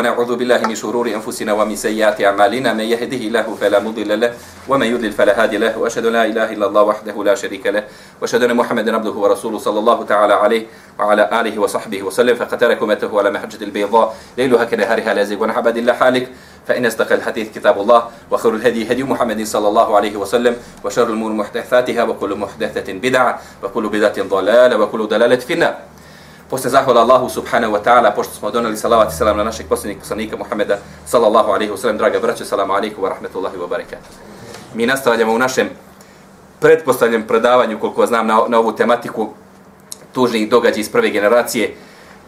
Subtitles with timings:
[0.00, 2.72] ونعوذ بالله من شرور أنفسنا ومن سيئات أعمالنا.
[2.72, 4.32] من يهده الله فلا مضل له
[4.64, 5.76] ومن يضلل فلا هادي له.
[5.76, 7.84] وأشهد لا إله إلا الله وحده لا شريك له.
[8.16, 10.62] وأشهد أن محمدا عبده ورسوله صلى الله تعالى عليه
[10.96, 12.32] وعلى آله وصحبه وسلم.
[12.32, 14.16] فقد مته على محجة البيضاء.
[14.40, 16.28] ليلها كنهارها لا زيغ ونحبد الله حالك.
[16.64, 21.32] فإن أصدق الحديث كتاب الله وخير الهدي هدي محمد صلى الله عليه وسلم وشر الأمور
[21.32, 25.89] محدثاتها وكل محدثة بدعة وكل بدعة ضلالة وكل ضلالة في النار.
[26.50, 29.98] Posle zahvala Allahu subhanahu wa ta'ala, pošto smo doneli salavat i salam na našeg posljednjeg
[29.98, 34.10] poslanika Muhameda, sallallahu alaihi wa sallam, draga braće, salamu alaikum wa rahmetullahi wa barakatuh.
[34.74, 35.68] Mi nastavljamo u našem
[36.60, 39.28] pretpostavljenom predavanju, koliko znam, na, na ovu tematiku
[40.12, 41.74] tužnih događaja iz prve generacije,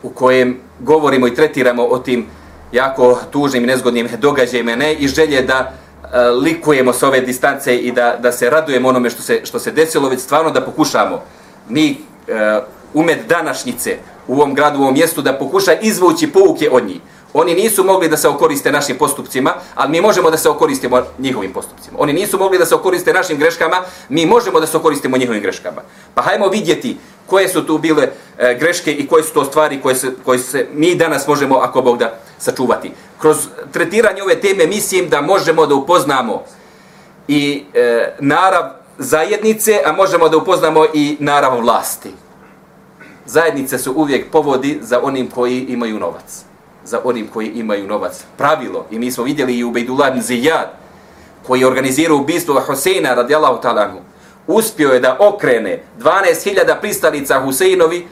[0.02, 2.26] u kojem govorimo i tretiramo o tim
[2.72, 5.72] jako tužnim i nezgodnim događajima, ne i želje da
[6.12, 9.70] e, likujemo s ove distance i da, da se radujemo onome što se, što se
[9.70, 11.22] desilo, već stvarno da pokušamo
[11.68, 12.60] mi e,
[12.94, 17.00] umet današnjice u ovom gradu, u ovom mjestu, da pokuša izvući pouke od njih.
[17.34, 21.52] Oni nisu mogli da se okoriste našim postupcima, ali mi možemo da se okoristimo njihovim
[21.52, 21.96] postupcima.
[22.00, 23.76] Oni nisu mogli da se okoriste našim greškama,
[24.08, 25.82] mi možemo da se okoristimo njihovim greškama.
[26.14, 29.94] Pa hajmo vidjeti koje su tu bile e, greške i koje su to stvari koje
[29.94, 32.92] se, koje se mi danas možemo, ako Bog da, sačuvati.
[33.18, 33.36] Kroz
[33.72, 36.42] tretiranje ove teme mislim da možemo da upoznamo
[37.28, 38.64] i e, narav
[38.98, 42.12] zajednice, a možemo da upoznamo i narav vlasti.
[43.26, 46.44] Zajednice su uvijek povodi za onim koji imaju novac.
[46.84, 48.24] Za onim koji imaju novac.
[48.38, 50.72] Pravilo, i mi smo vidjeli i u Bejdulad Zijad,
[51.46, 54.00] koji je organizirao ubistvo Hoseina radijallahu talanu,
[54.46, 58.06] uspio je da okrene 12.000 pristalica Huseinovi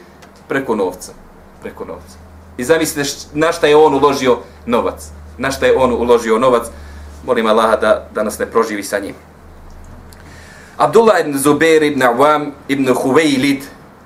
[0.47, 1.11] preko novca.
[1.61, 2.17] Preko novca.
[2.57, 5.07] I zamislite na šta je on uložio novac.
[5.37, 6.67] Na šta je on uložio novac.
[7.25, 9.15] Molim Allaha da, da nas ne proživi sa njim.
[10.77, 13.61] Abdullah ibn Zubair ibn Awam ibn Huwaylid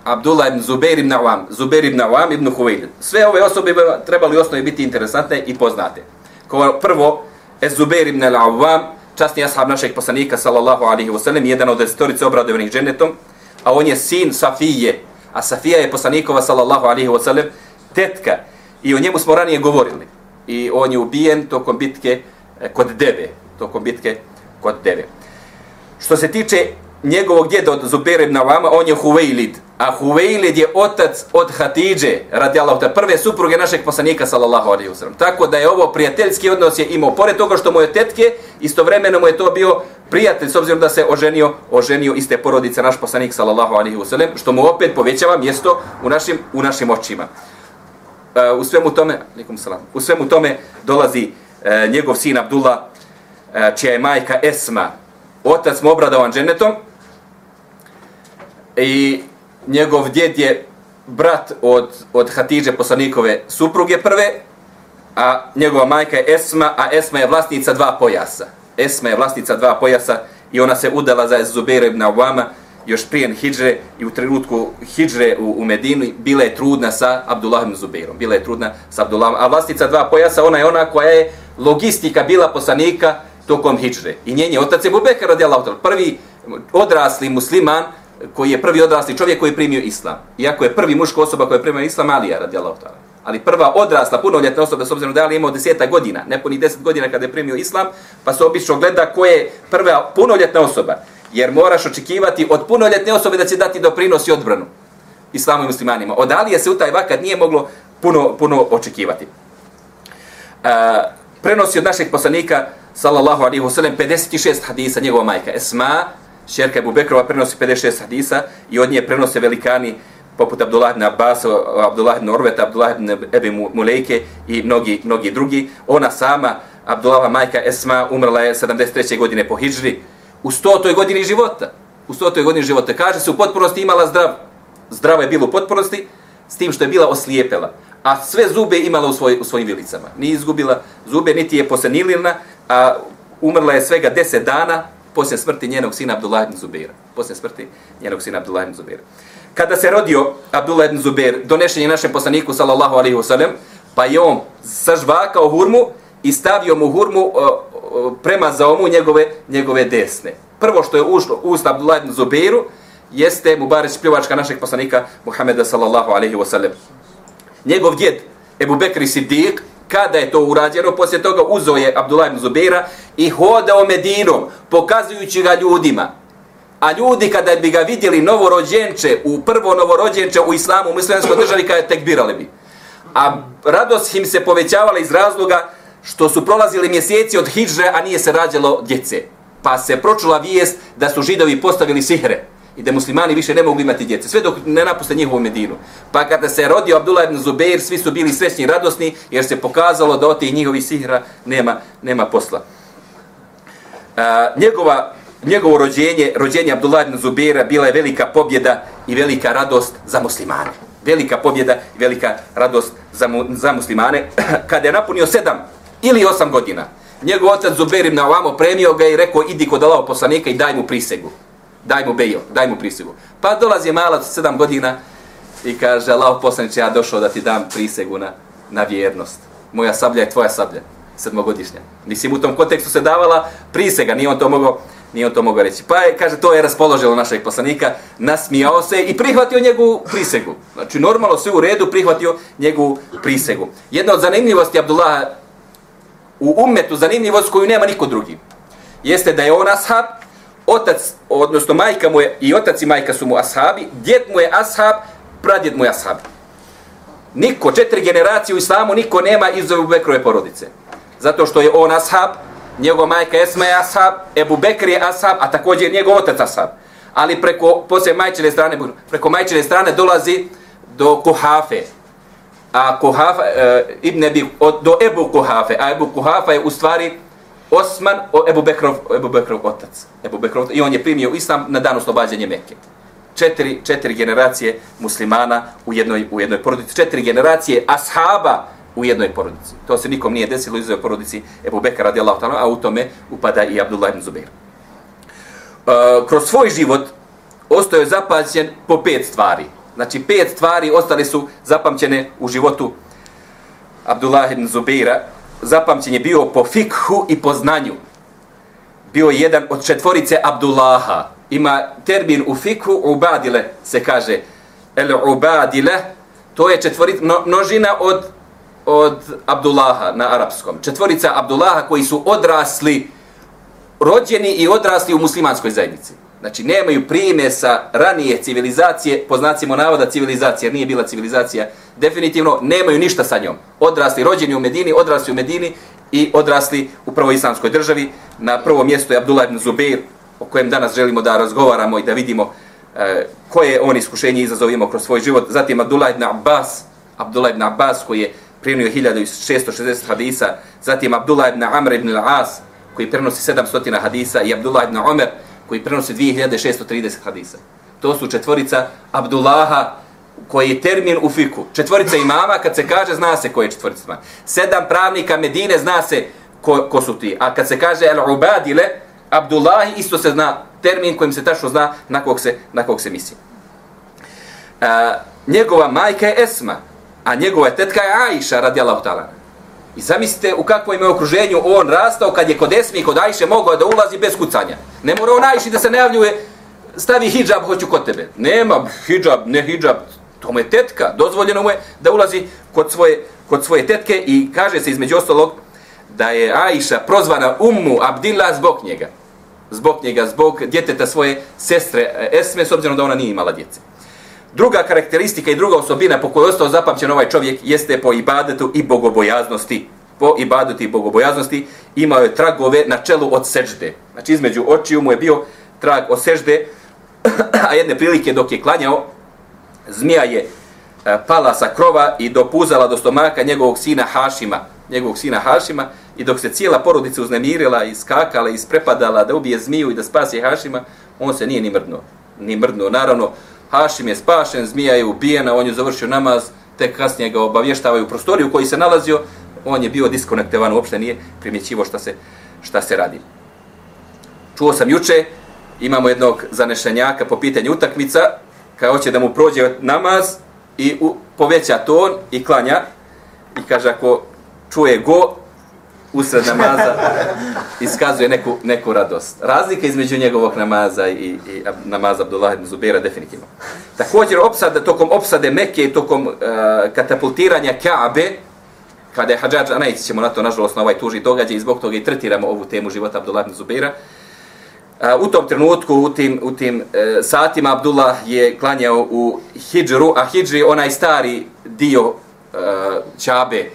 [0.06, 2.90] Abdullah ibn Zubair ibn Awam, Zubair ibn Awam ibn Huwailid.
[3.00, 6.04] Sve ove osobe bi trebali osnovi biti interesantne i poznate.
[6.48, 7.24] Kao prvo,
[7.62, 8.82] Ez Zubair ibn Awam,
[9.16, 13.16] časni ashab našeg poslanika, sallallahu alaihi wa sallam, jedan od desetorice obradovanih dženetom,
[13.64, 15.00] a on je sin Safije,
[15.34, 17.46] a Safija je poslanikova, sallallahu alaihi wa sallam,
[17.94, 18.38] tetka.
[18.84, 20.08] I o njemu smo ranije govorili.
[20.48, 22.22] I on je ubijen tokom bitke
[22.62, 23.30] e, kod Deve.
[23.60, 24.18] Tokom bitke
[24.62, 25.06] kod Deve.
[26.00, 26.68] Što se tiče
[27.06, 29.58] njegovog djeda od Zubair ibn Avama, on je Huvejlid.
[29.78, 35.18] A Huvejlid je otac od Hatidže, radi Allah, prve supruge našeg poslanika, sallallahu alaihi wasallam.
[35.18, 37.16] Tako da je ovo prijateljski odnos je imao.
[37.16, 40.90] Pored toga što mu je tetke, istovremeno mu je to bio prijatelj, s obzirom da
[40.90, 45.82] se oženio, oženio iste porodice naš poslanik, sallallahu alaihi wasallam, što mu opet povećava mjesto
[46.04, 47.28] u našim, u našim očima.
[48.54, 49.20] Uh, u svemu tome,
[49.58, 54.92] salam, u svemu tome dolazi uh, njegov sin Abdullah, uh, čija je majka Esma,
[55.44, 56.76] otac mu obradovan džennetom,
[58.76, 59.22] i
[59.68, 60.66] njegov djed je
[61.08, 64.34] brat od, od Hatidže poslanikove supruge prve,
[65.16, 68.46] a njegova majka je Esma, a Esma je vlasnica dva pojasa.
[68.78, 70.20] Esma je vlasnica dva pojasa
[70.52, 72.44] i ona se udala za Zubere ibn Awama
[72.86, 77.76] još prije Hidžre i u trenutku Hidžre u, u Medinu bila je trudna sa Abdullahom
[77.76, 78.18] Zubeirom.
[78.18, 79.36] Bila je trudna sa Abdullahom.
[79.40, 83.16] A vlasnica dva pojasa, ona je ona koja je logistika bila poslanika
[83.48, 84.16] tokom Hidžre.
[84.26, 86.18] I njen je otac je Bubekar radijallahu prvi
[86.74, 87.84] odrasli musliman
[88.34, 90.16] koji je prvi odrasli čovjek koji je primio islam.
[90.38, 92.98] Iako je prvi muško osoba koja je primio islam, Alija radijallahu ta'ala.
[93.24, 96.82] Ali prva odrasla punoljetna osoba, s obzirom da je imao deseta godina, ne puni deset
[96.82, 97.88] godina kada je primio islam,
[98.24, 100.96] pa se obično gleda ko je prva punoljetna osoba.
[101.34, 104.66] Jer moraš očekivati od punoljetne osobe da će dati doprinos i odbranu
[105.34, 106.14] islamu i muslimanima.
[106.18, 107.70] Od Alije se u taj vakat nije moglo
[108.02, 109.28] puno, puno očekivati.
[110.64, 110.70] E,
[111.42, 116.04] prenosi od našeg poslanika, sallallahu alaihi wa sallam, 56 hadisa njegova majka, Esma,
[116.48, 119.96] Šerka Ebu Bekrova prenosi 56 hadisa i od nje prenose velikani
[120.38, 121.46] poput Abdullah ibn Abbas,
[121.82, 125.70] Abdullah ibn Orveta, Abdullah ibn Ebi Mulejke i mnogi, mnogi drugi.
[125.88, 126.56] Ona sama,
[126.86, 129.18] Abdullahova majka Esma, umrla je 73.
[129.18, 130.00] godine po Hidžri
[130.44, 130.96] u 100.
[130.96, 131.72] godini života.
[132.08, 132.44] U 100.
[132.44, 132.94] godini života.
[132.94, 134.30] Kaže se, u potpunosti imala zdrav,
[134.90, 136.08] zdrava je bila u potpunosti,
[136.48, 137.74] s tim što je bila oslijepela.
[138.04, 140.08] A sve zube imala u, svoj, u svojim vilicama.
[140.18, 142.34] Nije izgubila zube, niti je posenilina,
[142.70, 142.96] a
[143.42, 144.84] umrla je svega 10 dana
[145.16, 146.94] poslije smrti njenog sina Abdullah ibn Zubaira.
[147.16, 147.68] Poslije smrti
[148.02, 149.02] njenog sina Abdullah ibn Zubaira.
[149.54, 153.50] Kada se rodio Abdullah ibn Zubair, donešen je našem poslaniku sallallahu alaihi wasallam,
[153.96, 155.88] pa je on sažvakao hurmu
[156.24, 157.32] i stavio mu hurmu
[158.24, 160.34] prema za omu njegove, njegove desne.
[160.60, 162.66] Prvo što je ušlo u usta Abdullah ibn Zubairu,
[163.12, 166.72] jeste Mubareć pljuvačka našeg poslanika Muhameda sallallahu alaihi wasallam.
[167.66, 168.22] Njegov djed,
[168.60, 172.88] Ebu Bekri Siddiq, kada je to urađeno, poslije toga uzo je Abdullah ibn Zubeira
[173.18, 176.12] i hodao Medinom, pokazujući ga ljudima.
[176.80, 181.68] A ljudi kada bi ga vidjeli novorođenče, u prvo novorođenče u islamu, u muslimanskoj državi,
[181.68, 182.50] kada je tekbirali bi.
[183.14, 183.34] A
[183.64, 185.70] radost im se povećavala iz razloga
[186.04, 189.22] što su prolazili mjeseci od hidžre, a nije se rađalo djece.
[189.62, 193.82] Pa se pročula vijest da su židovi postavili sihre i da muslimani više ne mogu
[193.82, 195.76] imati djece, sve dok ne napuste njihovu Medinu.
[196.12, 199.62] Pa kada se rodio Abdullah ibn Zubeir, svi su bili srećni i radosni, jer se
[199.62, 202.64] pokazalo da od tih njihovih sihra nema, nema posla.
[204.18, 205.14] A, njegova,
[205.44, 210.72] njegovo rođenje, rođenje Abdullah ibn Zubeira, bila je velika pobjeda i velika radost za muslimane.
[211.06, 214.30] Velika pobjeda i velika radost za, mu, za muslimane.
[214.70, 215.58] kada je napunio sedam
[216.02, 216.86] ili osam godina,
[217.22, 220.76] njegov otac Zubeir ibn Avamo premio ga i rekao, idi kod Allaho poslanika i daj
[220.76, 221.32] mu prisegu
[221.86, 223.14] daj mu bejo, daj mu prisegu.
[223.42, 224.98] Pa dolazi malac sedam godina
[225.64, 228.32] i kaže, Allah poslaniče, ja došao da ti dam prisegu na,
[228.72, 229.40] na vjernost.
[229.74, 230.82] Moja sablja je tvoja sablja,
[231.18, 231.80] sedmogodišnja.
[232.06, 234.80] Mislim, u tom kontekstu se davala prisega, nije on to mogao
[235.16, 235.84] nije on to mogao reći.
[235.88, 240.56] Pa je, kaže, to je raspoložilo našeg poslanika, nasmijao se i prihvatio njegovu prisegu.
[240.74, 243.68] Znači, normalno sve u redu prihvatio njegovu prisegu.
[243.92, 245.30] Jedna od zanimljivosti Abdullaha
[246.40, 248.38] u umetu, zanimljivost koju nema niko drugi,
[249.04, 250.06] jeste da je on ashab,
[250.66, 254.50] otac, odnosno majka mu je, i otac i majka su mu ashabi, djed mu je
[254.54, 254.96] ashab,
[255.42, 256.18] pradjed mu je ashab.
[257.34, 260.68] Niko, četiri generacije u islamu, niko nema iz Ebu Bekrove porodice.
[261.20, 262.30] Zato što je on ashab,
[262.80, 266.70] njegova majka Esma je ashab, Ebu Bekr je ashab, a također njegov otac ashab.
[267.14, 270.48] Ali preko, poslije majčine strane, preko majčine strane dolazi
[270.98, 271.84] do Kuhafe.
[272.74, 274.50] A Kuhafa, e, Ibn Ebi,
[274.82, 277.20] do Ebu Kuhafe, a Ebu Kuhafa je u stvari
[277.72, 280.06] Osman, o Ebu Bekrov, Ebu Bekrov otac.
[280.24, 282.76] Ebu Bekrov, I on je primio islam na dan oslobađanja Mekke.
[283.36, 286.96] Četiri, četiri generacije muslimana u jednoj, u jednoj porodici.
[286.96, 289.76] Četiri generacije ashaba u jednoj porodici.
[289.88, 293.64] To se nikom nije desilo izuzeo porodici Ebu Bekra radijallahu ta'ala, a u tome upada
[293.64, 294.48] i Abdullah ibn Zubair.
[295.86, 297.08] Uh, kroz svoj život
[297.70, 299.66] ostao je zapamćen po pet stvari.
[299.96, 302.92] Znači, pet stvari ostale su zapamćene u životu
[304.06, 305.24] Abdullah ibn Zubaira,
[305.62, 307.94] zapamćen je bio po fikhu i po znanju.
[309.14, 311.30] Bio je jedan od četvorice Abdullaha.
[311.50, 314.40] Ima termin u fikhu, ubadile se kaže.
[314.96, 315.94] El ubadile,
[316.54, 318.26] to je četvorica, množina od,
[318.86, 320.78] od Abdullaha na arapskom.
[320.82, 323.12] Četvorica Abdullaha koji su odrasli,
[324.00, 326.14] rođeni i odrasli u muslimanskoj zajednici.
[326.40, 333.24] Znači, nemaju primesa ranije civilizacije, po znacima navoda civilizacija, nije bila civilizacija, definitivno nemaju ništa
[333.24, 333.56] sa njom.
[333.80, 335.74] Odrasli, rođeni u Medini, odrasli u Medini
[336.12, 338.12] i odrasli u prvoj islamskoj državi.
[338.40, 340.00] Na prvo mjesto je Abdullah ibn Zubair,
[340.40, 342.54] o kojem danas želimo da razgovaramo i da vidimo
[342.96, 345.46] e, koje on iskušenje izazovimo kroz svoj život.
[345.50, 346.84] Zatim Abdullah ibn Abbas,
[347.18, 350.58] Abdullah ibn Abbas koji je primio 1660 hadisa.
[350.84, 352.62] Zatim Abdullah ibn Amr ibn al-As
[352.96, 355.28] koji prenosi 700 hadisa i Abdullah ibn Omer
[355.68, 357.58] koji prenose 2630 hadisa.
[358.02, 359.96] To su četvorica Abdullaha
[360.48, 361.66] koji je termin u fiku.
[361.74, 364.22] Četvorica imama, kad se kaže, zna se koje je četvorica imama.
[364.46, 366.26] Sedam pravnika Medine, zna se
[366.62, 367.38] ko, ko su ti.
[367.40, 368.84] A kad se kaže El Ubadile,
[369.30, 373.10] Abdullahi, isto se zna termin kojim se tačno zna na kog se, na kog se
[373.10, 373.38] misli.
[374.82, 375.14] A,
[375.48, 376.76] njegova majka je Esma,
[377.24, 379.28] a njegova tetka je Aisha, radi ta'ala.
[379.96, 383.46] I zamislite u kakvom je okruženju on rastao kad je kod Esmi i kod Ajše
[383.46, 384.78] mogao da ulazi bez kucanja.
[385.04, 386.46] Ne mora on Ajši da se najavljuje,
[386.98, 388.30] stavi hijab, hoću kod tebe.
[388.38, 389.98] Nema hijab, ne hijab,
[390.40, 394.50] to mu je tetka, dozvoljeno mu je da ulazi kod svoje, kod svoje tetke i
[394.56, 395.52] kaže se između ostalog
[396.18, 399.10] da je Ajša prozvana Ummu Abdillah zbog njega.
[399.72, 403.80] Zbog njega, zbog djeteta svoje sestre Esme, s obzirom da ona nije imala djece.
[404.56, 408.72] Druga karakteristika i druga osobina po kojoj je ostao zapamćen ovaj čovjek jeste po ibadetu
[408.76, 409.88] i bogobojaznosti.
[410.20, 413.94] Po ibadetu i bogobojaznosti imao je tragove na čelu od sežde.
[414.14, 415.42] Znači između očiju mu je bio
[415.80, 416.68] trag od sežde,
[417.70, 419.06] a jedne prilike dok je klanjao,
[419.88, 420.40] zmija je
[421.06, 424.60] e, pala sa krova i dopuzala do stomaka njegovog sina Hašima,
[424.90, 429.60] njegovog sina Hašima, i dok se cijela porodica uznemirila i skakala i sprepadala da ubije
[429.60, 430.84] zmiju i da spasi Hašima,
[431.20, 432.02] on se nije ni mrdnuo.
[432.40, 432.90] Ni mrdnuo.
[432.90, 433.32] Naravno,
[433.70, 436.44] Hašim je spašen, zmija je ubijena, on je završio namaz,
[436.78, 439.22] tek kasnije ga obavještavaju u prostoriju koji se nalazio,
[439.66, 442.16] on je bio diskonektovan, uopšte nije primjećivo šta se,
[442.62, 443.20] šta se radi.
[444.58, 445.26] Čuo sam juče,
[445.80, 448.20] imamo jednog zanešenjaka po pitanju utakmica,
[448.76, 450.26] kada hoće da mu prođe namaz
[450.78, 452.82] i u, poveća ton i klanja,
[453.60, 454.22] i kaže ako
[454.74, 455.36] čuje go,
[456.16, 456.94] usred namaza
[457.80, 459.38] iskazuje neku, neku radost.
[459.42, 463.46] Razlika između njegovog namaza i, i namaza Abdullah ibn Zubaira definitivno.
[463.98, 466.34] Također opsada, tokom opsade Mekke i tokom uh,
[466.96, 468.32] katapultiranja Kaabe,
[469.16, 471.80] kada je Hadžađ, a najći ćemo na to, nažalost, na ovaj tuži događaj i zbog
[471.80, 473.94] toga i tretiramo ovu temu života Abdullah ibn Zubaira,
[475.00, 476.84] Uh, eh, u tom trenutku, u tim, u tim uh,
[477.22, 479.40] satima, Abdullah je klanjao u
[479.72, 482.16] Hidžru, a Hidžri onaj stari dio uh,
[483.20, 483.66] Čabe,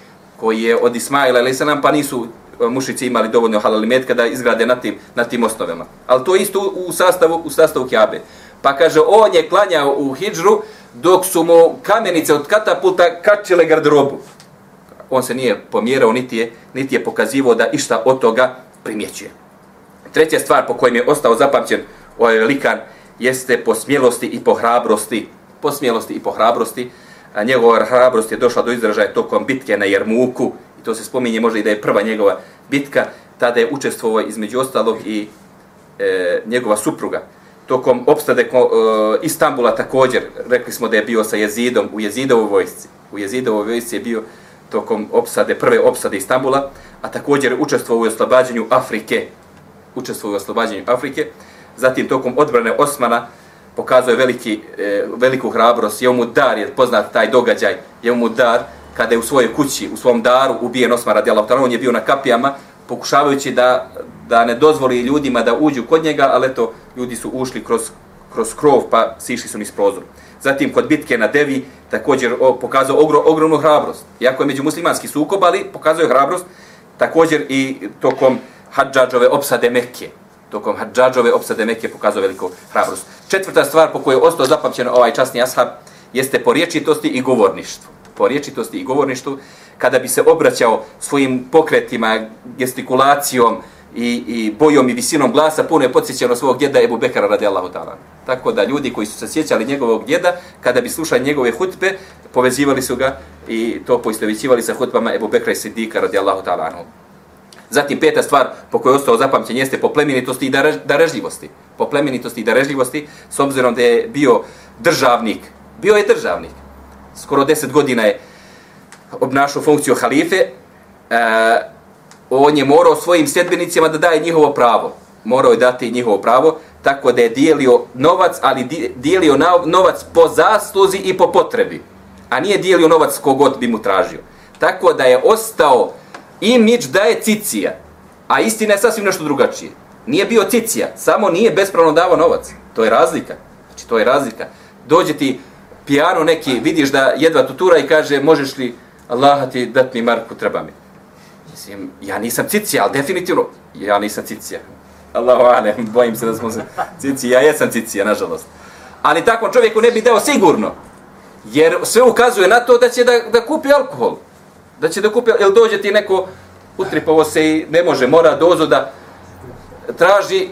[0.41, 2.27] koji je od Ismaila ili nam pa nisu
[2.61, 5.85] e, mušici imali dovoljno halal metka da izgrade na tim, na tim osnovama.
[6.07, 8.21] Ali to isto u sastavu, u sastavu Kjabe.
[8.63, 10.63] Pa kaže, on je klanjao u hijđru
[10.95, 14.19] dok su mu kamenice od katapulta kačile garderobu.
[15.11, 19.31] On se nije pomjerao, niti je, niti je pokazivo da išta od toga primjećuje.
[20.13, 21.81] Treća stvar po kojem je ostao zapamćen
[22.19, 22.79] ovaj likan
[23.19, 25.29] jeste po smjelosti i po hrabrosti.
[25.61, 26.91] Po smjelosti i po hrabrosti.
[27.35, 30.53] A njegova hrabrost je došla do izražaja tokom bitke na Jermuku.
[30.81, 32.39] I to se spominje možda i da je prva njegova
[32.71, 33.07] bitka.
[33.39, 35.29] Tada je učestvovao između ostalog i
[35.99, 37.23] e, njegova supruga.
[37.67, 38.49] Tokom opstade e,
[39.23, 42.89] Istambula također, rekli smo da je bio sa jezidom u jezidovoj vojsci.
[43.13, 44.23] U jezidovoj vojsci je bio
[44.71, 46.71] tokom opsade, prve opsade Istambula,
[47.03, 49.27] a također učestvovao u oslobađanju Afrike.
[49.95, 51.27] Učestvovao u oslobađanju Afrike.
[51.77, 53.27] Zatim tokom odbrane Osmana
[53.81, 56.03] pokazuje veliki, e, veliku hrabrost.
[56.03, 58.61] Je mu dar, je poznat taj događaj, je mu dar
[58.95, 61.47] kada je u svojoj kući, u svom daru ubijen Osman radi Allah.
[61.51, 62.55] On je bio na kapijama
[62.89, 63.89] pokušavajući da,
[64.29, 67.89] da ne dozvoli ljudima da uđu kod njega, ali eto, ljudi su ušli kroz,
[68.33, 70.03] kroz krov pa sišli su niz prozor.
[70.43, 74.05] Zatim kod bitke na Devi također o, pokazao ogro, ogromnu hrabrost.
[74.21, 76.45] Iako je među muslimanski sukob, ali pokazuje hrabrost
[76.99, 78.39] također i tokom
[78.71, 80.11] Hadžađove opsade Mekke.
[80.51, 83.07] Tokom Hadžadžove opsade Mekke pokazao veliku hrabrost.
[83.29, 85.69] Četvrta stvar po kojoj je ostao zapamćen ovaj časni ashab
[86.13, 87.91] jeste po riječitosti i govorništvu.
[88.15, 89.39] Po riječitosti i govorništvu,
[89.79, 92.21] kada bi se obraćao svojim pokretima,
[92.59, 93.57] gestikulacijom,
[93.95, 97.95] i, i bojom i visinom glasa puno je podsjećano svog djeda Ebu Bekara radijallahu ta'ala.
[98.27, 101.99] Tako da ljudi koji su se sjećali njegovog djeda, kada bi slušali njegove hutbe,
[102.33, 106.71] povezivali su ga i to poistovićivali sa hutbama Ebu Bekra i Sidika radijallahu ta'ala.
[107.71, 110.53] Zatim peta stvar po kojoj je ostao zapamćen jeste po plemenitosti i
[110.85, 111.49] darežljivosti.
[111.79, 114.43] Po plemenitosti i darežljivosti, s obzirom da je bio
[114.79, 115.39] državnik,
[115.83, 116.51] bio je državnik.
[117.17, 118.21] Skoro deset godina je
[119.21, 120.47] obnašao funkciju halife, e,
[122.31, 124.97] on je morao svojim sljedbenicima da daje njihovo pravo.
[125.25, 130.97] Morao je dati njihovo pravo, tako da je dijelio novac, ali dijelio novac po zasluzi
[130.97, 131.83] i po potrebi.
[132.31, 134.21] A nije dijelio novac kogod bi mu tražio.
[134.59, 135.93] Tako da je ostao
[136.41, 137.75] imidž da je cicija.
[138.29, 139.71] A istina je sasvim nešto drugačije.
[140.07, 142.51] Nije bio cicija, samo nije bespravno davao novac.
[142.75, 143.35] To je razlika.
[143.69, 144.47] Znači, to je razlika.
[144.87, 145.41] Dođe ti
[145.87, 148.75] pijano neki, vidiš da jedva tutura i kaže, možeš li
[149.09, 150.73] Allah ti dat mi marku, treba mi.
[151.51, 154.61] Mislim, ja nisam cicija, ali definitivno, ja nisam cicija.
[155.13, 156.61] Allahu alem, bojim se da smo se
[157.01, 158.47] cicija, ja jesam cicija, nažalost.
[159.03, 160.73] Ali takvom čovjeku ne bi dao sigurno,
[161.53, 164.17] jer sve ukazuje na to da će da, da kupi alkohol.
[164.81, 166.27] Da će da kupi, jel dođe ti neko,
[166.79, 168.93] utripovo se i ne može, mora dozu da
[169.99, 170.49] traži,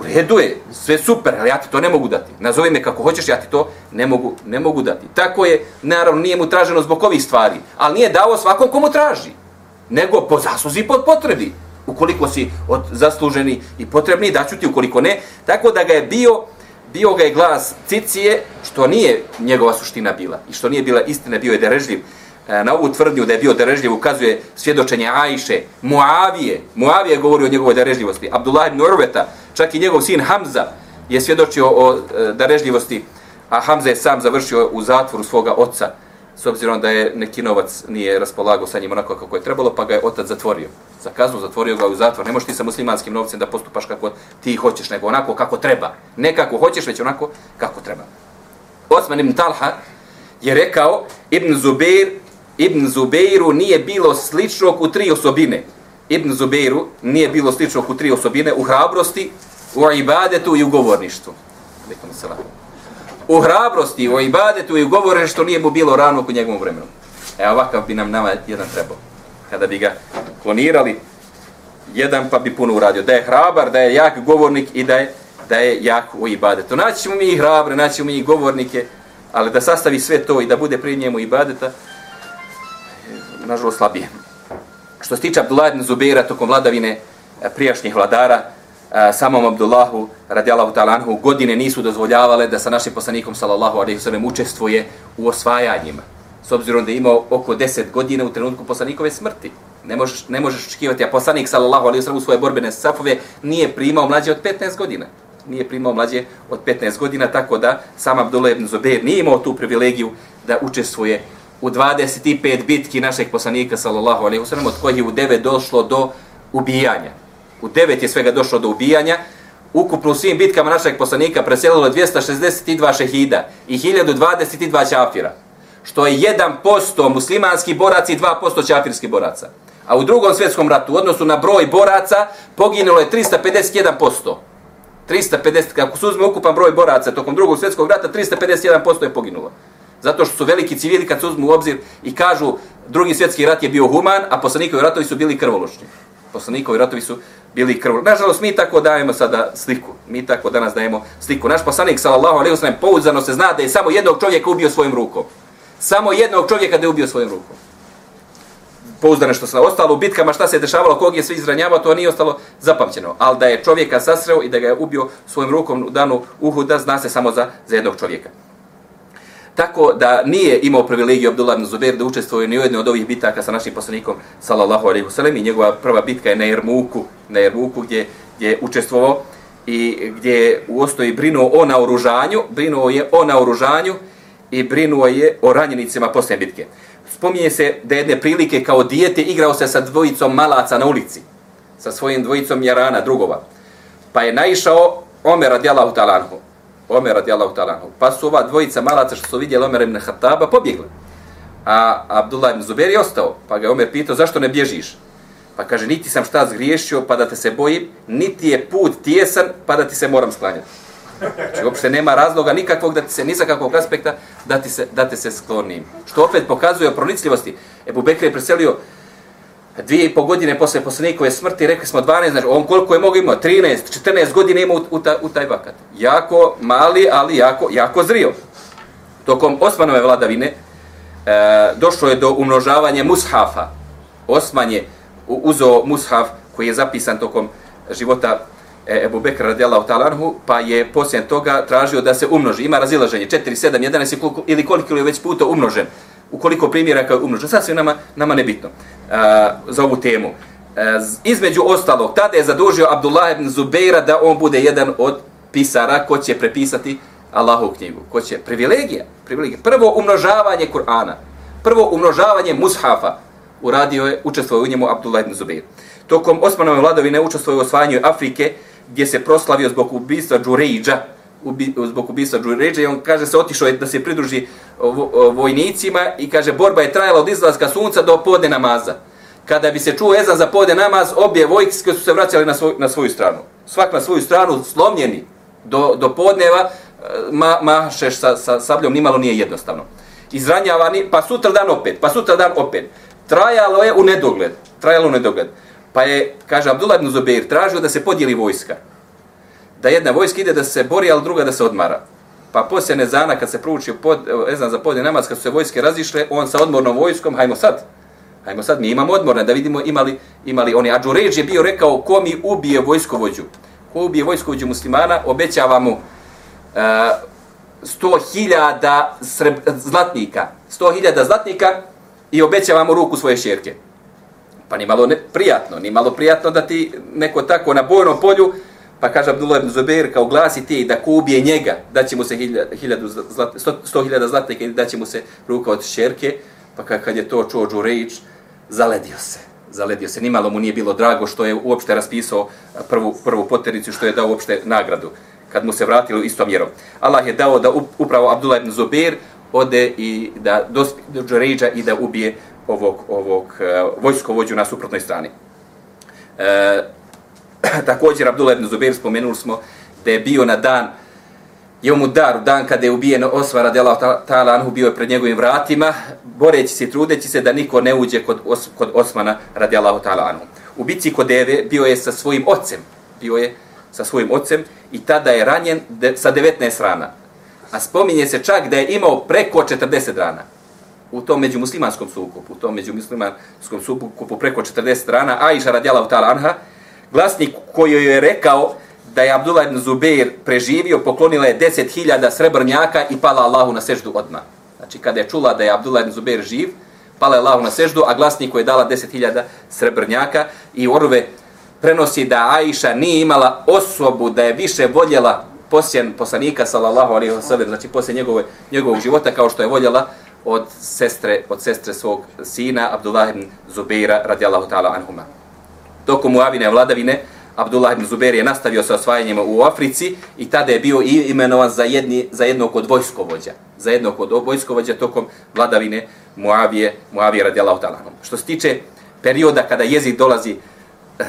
[0.00, 2.32] u redu je, sve super, ali ja ti to ne mogu dati.
[2.40, 5.06] Nazovi me kako hoćeš, ja ti to ne mogu, ne mogu dati.
[5.14, 9.30] Tako je, naravno, nije mu traženo zbog ovih stvari, ali nije dao svakom komu traži
[9.90, 11.52] nego po zasluzi i pod potrebi.
[11.86, 15.20] Ukoliko si od zasluženi i potrebni, daću ti, ukoliko ne.
[15.46, 16.42] Tako da ga je bio,
[16.92, 21.38] bio ga je glas cicije, što nije njegova suština bila i što nije bila istina,
[21.38, 22.02] bio je derežljiv.
[22.48, 27.48] E, na ovu tvrdnju da je bio darežljiv ukazuje svjedočenje Ajše, Muavije, Muavije govori o
[27.48, 30.66] njegovoj darežljivosti, Abdullah ibn Urveta, čak i njegov sin Hamza
[31.08, 33.00] je svjedočio o e,
[33.50, 35.90] a Hamza je sam završio u zatvoru svoga oca,
[36.36, 39.84] s obzirom da je neki novac nije raspolagao sa njim onako kako je trebalo, pa
[39.84, 40.68] ga je otac zatvorio.
[41.02, 42.26] Za kaznu zatvorio ga u zatvor.
[42.26, 44.10] Ne možeš ti sa muslimanskim novcem da postupaš kako
[44.40, 45.94] ti hoćeš, nego onako kako treba.
[46.16, 48.02] Ne kako hoćeš, već onako kako treba.
[48.88, 49.72] Osman ibn Talha
[50.42, 52.08] je rekao, Ibn Zubair
[52.58, 55.62] Ibn Zubeiru nije bilo slično u tri osobine.
[56.08, 59.30] Ibn Zubeiru nije bilo slično u tri osobine, u hrabrosti,
[59.74, 61.32] u ibadetu i u govorništvu.
[63.28, 66.86] U hrabrosti, u ibadetu i u govorništvu nije mu bilo rano u njegovom vremenu.
[67.38, 68.96] E ovakav bi nam nama jedan trebao.
[69.50, 69.92] Kada bi ga
[70.42, 71.00] klonirali,
[71.94, 73.02] jedan pa bi puno uradio.
[73.02, 75.14] Da je hrabar, da je jak govornik i da je,
[75.48, 76.76] da je jak u ibadetu.
[76.76, 78.86] Naći ćemo mi i hrabre, naći ćemo mi i govornike,
[79.32, 81.70] ali da sastavi sve to i da bude pri njemu ibadeta,
[83.46, 84.08] nažalost slabije.
[85.00, 88.42] Što se tiče Abdullah ibn Zubeira tokom vladavine e, prijašnjih vladara,
[88.92, 93.98] e, samom Abdullahu radijallahu ta'ala anhu godine nisu dozvoljavale da sa našim poslanikom sallallahu alejhi
[93.98, 94.86] ve sellem učestvuje
[95.16, 96.02] u osvajanjima.
[96.42, 99.50] S obzirom da je imao oko 10 godina u trenutku poslanikove smrti.
[99.84, 103.16] Ne možeš, ne možeš očekivati, a poslanik sallallahu alejhi ve sellem u svoje borbene safove
[103.42, 105.06] nije primao mlađe od 15 godina.
[105.48, 109.54] Nije primao mlađe od 15 godina, tako da sam Abdullah ibn Zubair nije imao tu
[109.54, 110.10] privilegiju
[110.46, 111.22] da učestvuje
[111.60, 115.82] u 25 bitki našeg poslanika sallallahu alejhi ve sellem od kojih je u 9 došlo
[115.82, 116.08] do
[116.52, 117.26] ubijanja
[117.62, 119.18] u devet je svega došlo do ubijanja,
[119.72, 125.32] ukupno u svim bitkama našeg poslanika preselilo 262 šehida i 1022 ćafira,
[125.82, 126.18] što je
[126.64, 129.48] 1% muslimanski borac i 2% ćafirski boraca.
[129.86, 134.36] A u drugom svjetskom ratu, u odnosu na broj boraca, poginulo je 351%.
[135.08, 139.52] 350, kako se uzme ukupan broj boraca tokom drugog svjetskog rata, 351% je poginulo.
[140.06, 142.52] Zato što su veliki civili kad se uzmu u obzir i kažu
[142.88, 145.86] drugi svjetski rat je bio human, a poslanikovi ratovi su bili krvoločni.
[146.32, 147.16] Poslanikovi ratovi su
[147.54, 148.10] bili krvoločni.
[148.10, 149.90] Nažalost, mi tako dajemo sada sliku.
[150.08, 151.48] Mi tako danas dajemo sliku.
[151.48, 154.94] Naš poslanik, sallallahu alaihi wasallam, pouzdano se zna da je samo jednog čovjeka ubio svojim
[154.94, 155.24] rukom.
[155.80, 157.56] Samo jednog čovjeka da je ubio svojim rukom.
[159.00, 162.08] Pouzdano što se ostalo u bitkama, šta se dešavalo, kog je sve izranjavao, to nije
[162.08, 163.14] ostalo zapamćeno.
[163.18, 166.78] Ali da je čovjeka sasreo i da ga je ubio svojim rukom u danu Uhuda,
[166.78, 168.45] zna se samo za, za jednog čovjeka.
[169.56, 173.06] Tako da nije imao privilegiju Abdullah ibn Zubair da učestvuje ni u jednoj od ovih
[173.06, 177.04] bitaka sa našim poslanikom sallallahu alejhi ve sellem i njegova prva bitka je na Jermuku,
[177.28, 179.22] na Jermuku gdje gdje je učestvovao
[179.66, 183.94] i gdje je u osnovi brinuo o naoružanju, brinuo je o naoružanju
[184.50, 186.66] i brinuo je o ranjenicima posle bitke.
[187.14, 191.20] Spominje se da jedne prilike kao dijete igrao se sa dvojicom malaca na ulici,
[191.78, 193.42] sa svojim dvojicom jarana drugova.
[194.12, 196.45] Pa je naišao Omer radijalahu ta'ala.
[196.88, 200.86] Omer radijallahu ta'ala Pa su ova dvojica malaca što su vidjeli Omer ibn Hataba pobjegli.
[201.64, 203.36] A Abdullah ibn Zubair je ostao.
[203.48, 204.96] Pa ga Omer pitao zašto ne bježiš?
[205.56, 209.46] Pa kaže niti sam šta zgriješio pa da te se bojim, niti je put tjesan
[209.66, 210.66] pa da ti se moram sklanjati.
[211.18, 214.14] Znači uopšte nema razloga nikakvog da ti se, ni sa kakvog aspekta
[214.44, 215.84] da ti se, da te se sklonim.
[216.06, 217.56] Što opet pokazuje o pronicljivosti.
[217.86, 218.76] Ebu Bekr je preselio
[219.82, 223.16] dvije i pol godine posle poslanikove smrti, rekli smo 12, znači on koliko je mogo
[223.16, 225.74] imao, 13, 14 godina imao u, u, ta, u taj vakat.
[225.98, 228.32] Jako mali, ali jako, jako zrio.
[229.24, 230.54] Tokom Osmanove vladavine e,
[231.76, 233.68] došlo je do umnožavanja mushafa.
[234.26, 234.84] Osman je
[235.26, 237.48] uzeo mushaf koji je zapisan tokom
[237.90, 238.40] života
[238.86, 242.64] e, Ebu Bekr radijallahu talanhu, pa je poslije toga tražio da se umnoži.
[242.64, 245.86] Ima razilaženje 4, 7, 11 ili koliko je već puta umnožen
[246.32, 247.48] Ukoliko primjera primjeraka je umnožen.
[247.48, 248.84] sasvim nama, nama nebitno bitno
[249.68, 250.30] za ovu temu.
[251.24, 255.18] Između ostalog, tada je zadužio Abdullah ibn Zubeira da on bude jedan od
[255.52, 256.98] pisara ko će prepisati
[257.32, 258.00] Allahovu knjigu.
[258.12, 258.38] Ko će?
[258.38, 259.04] Privilegija.
[259.24, 259.58] Privilegija.
[259.62, 261.12] Prvo umnožavanje Kur'ana.
[261.62, 263.16] Prvo umnožavanje mushafa.
[263.62, 265.62] Uradio je, učestvovao u njemu Abdullah ibn Zubeir.
[266.06, 268.52] Tokom Osmanove vladovine učestvovao u osvajanju Afrike,
[268.88, 271.02] gdje se proslavio zbog ubistva Džurejđa,
[271.44, 274.46] ubi, zbog ubistva Džuređa i on kaže se otišao da se pridruži
[275.32, 278.94] vojnicima i kaže borba je trajala od izlaska sunca do podne namaza.
[279.44, 282.74] Kada bi se čuo ezan za podne namaz, obje vojske su se vraćali na, svoj,
[282.78, 283.38] na svoju stranu.
[283.66, 285.24] Svak na svoju stranu, slomljeni
[285.64, 286.70] do, do podneva, e,
[287.32, 289.84] ma, mašeš sa, sa sabljom, nimalo nije jednostavno.
[290.32, 292.90] Izranjavani, pa sutra dan opet, pa sutra dan opet.
[293.28, 295.46] Trajalo je u nedogled, trajalo u nedogled.
[295.92, 298.76] Pa je, kaže Abdullah ibn Zubair, tražio da se podijeli vojska
[299.82, 302.00] da jedna vojska ide da se bori, ali druga da se odmara.
[302.52, 305.80] Pa poslije Nezana, kad se proučio pod, ezan za podne namaz, kad su se vojske
[305.80, 307.84] razišle, on sa odmornom vojskom, hajmo sad,
[308.44, 310.90] hajmo sad, mi imamo odmorne, da vidimo imali, imali oni.
[310.90, 311.00] A
[311.36, 313.42] je bio rekao, ko mi ubije vojskovođu?
[313.92, 315.98] Ko ubije vojskovođu muslimana, obećava mu uh,
[317.82, 319.16] sto hiljada
[319.76, 320.46] zlatnika.
[320.68, 321.82] Sto hiljada zlatnika
[322.30, 323.74] i obećava mu ruku svoje šerke.
[324.68, 328.52] Pa ni malo ne, prijatno, ni malo prijatno da ti neko tako na bojnom polju
[329.00, 332.24] Pa kaže Abdullah ibn Zubair kao glasi ti da ko ubije njega, da će mu
[332.24, 332.36] se
[332.72, 336.36] hiljadu zlat, sto, sto hiljada zlatnika ili da će mu se ruka od šerke.
[336.76, 338.12] Pa kad je to čuo Džurejić,
[338.68, 339.38] zaledio se.
[339.70, 340.20] Zaledio se.
[340.20, 342.48] Nimalo mu nije bilo drago što je uopšte raspisao
[342.88, 345.10] prvu, prvu poternicu, što je dao uopšte nagradu
[345.52, 346.68] kad mu se vratilo istom mjerom.
[347.00, 349.16] Allah je dao da upravo Abdullah ibn Zubair
[349.52, 355.00] ode i da dospi do Džurejića i da ubije ovog, ovog uh, vojskovođu na suprotnoj
[355.00, 355.28] strani.
[355.28, 356.44] Uh,
[357.86, 359.60] također Abdullah ibn Zubair spomenuli smo
[360.04, 360.88] da je bio na dan
[361.82, 362.06] je mu
[362.44, 366.84] dan kada je ubijen Osman radijallahu ta'ala anhu bio je pred njegovim vratima, boreći se
[366.84, 370.44] i trudeći se da niko ne uđe kod, Os, kod Osmana radela ta'ala anhu.
[370.76, 372.80] U bici kod Deve bio je sa svojim ocem,
[373.20, 373.54] bio je
[373.92, 377.10] sa svojim ocem i tada je ranjen de, sa 19 rana.
[377.70, 380.42] A spominje se čak da je imao preko 40 rana.
[381.12, 386.54] U tom međumuslimanskom sukobu, u tom međumuslimanskom sukobu preko 40 rana, Aisha radijallahu ta'ala anha,
[387.12, 388.74] glasnik koji joj je rekao
[389.14, 394.12] da je Abdullah ibn Zubair preživio, poklonila je 10.000 srebrnjaka i pala Allahu na seždu
[394.14, 394.40] odmah.
[394.76, 396.68] Znači, kada je čula da je Abdullah ibn Zubair živ,
[397.18, 401.26] pala je Allahu na seždu, a glasnik koji je dala 10.000 srebrnjaka i Orve
[401.80, 407.42] prenosi da Aisha nije imala osobu da je više voljela posjen poslanika sallallahu alejhi ve
[407.42, 410.06] sellem znači posle njegove njegovog života kao što je voljela
[410.44, 415.35] od sestre od sestre svog sina Abdullah ibn Zubaira radijallahu ta'ala anhuma
[416.06, 417.22] tokom Muavine vladavine,
[417.56, 421.84] Abdullah ibn Zubair je nastavio sa osvajanjem u Africi i tada je bio imenovan za,
[421.84, 423.52] jedni, za jednog od vojskovođa.
[423.78, 427.96] Za jednog od vojskovođa tokom vladavine Muavije, Muavije radijalahu ta'ala.
[428.22, 428.80] Što se tiče
[429.22, 430.56] perioda kada jezid dolazi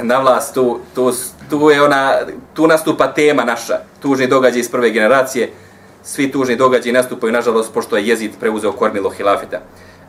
[0.02, 1.12] na vlast, tu, tu,
[1.50, 2.14] tu, je ona,
[2.54, 5.52] tu nastupa tema naša, tužni događaj iz prve generacije,
[6.04, 9.62] svi tužni događaji nastupaju, nažalost, pošto je jezid preuzeo kormilo hilafeta.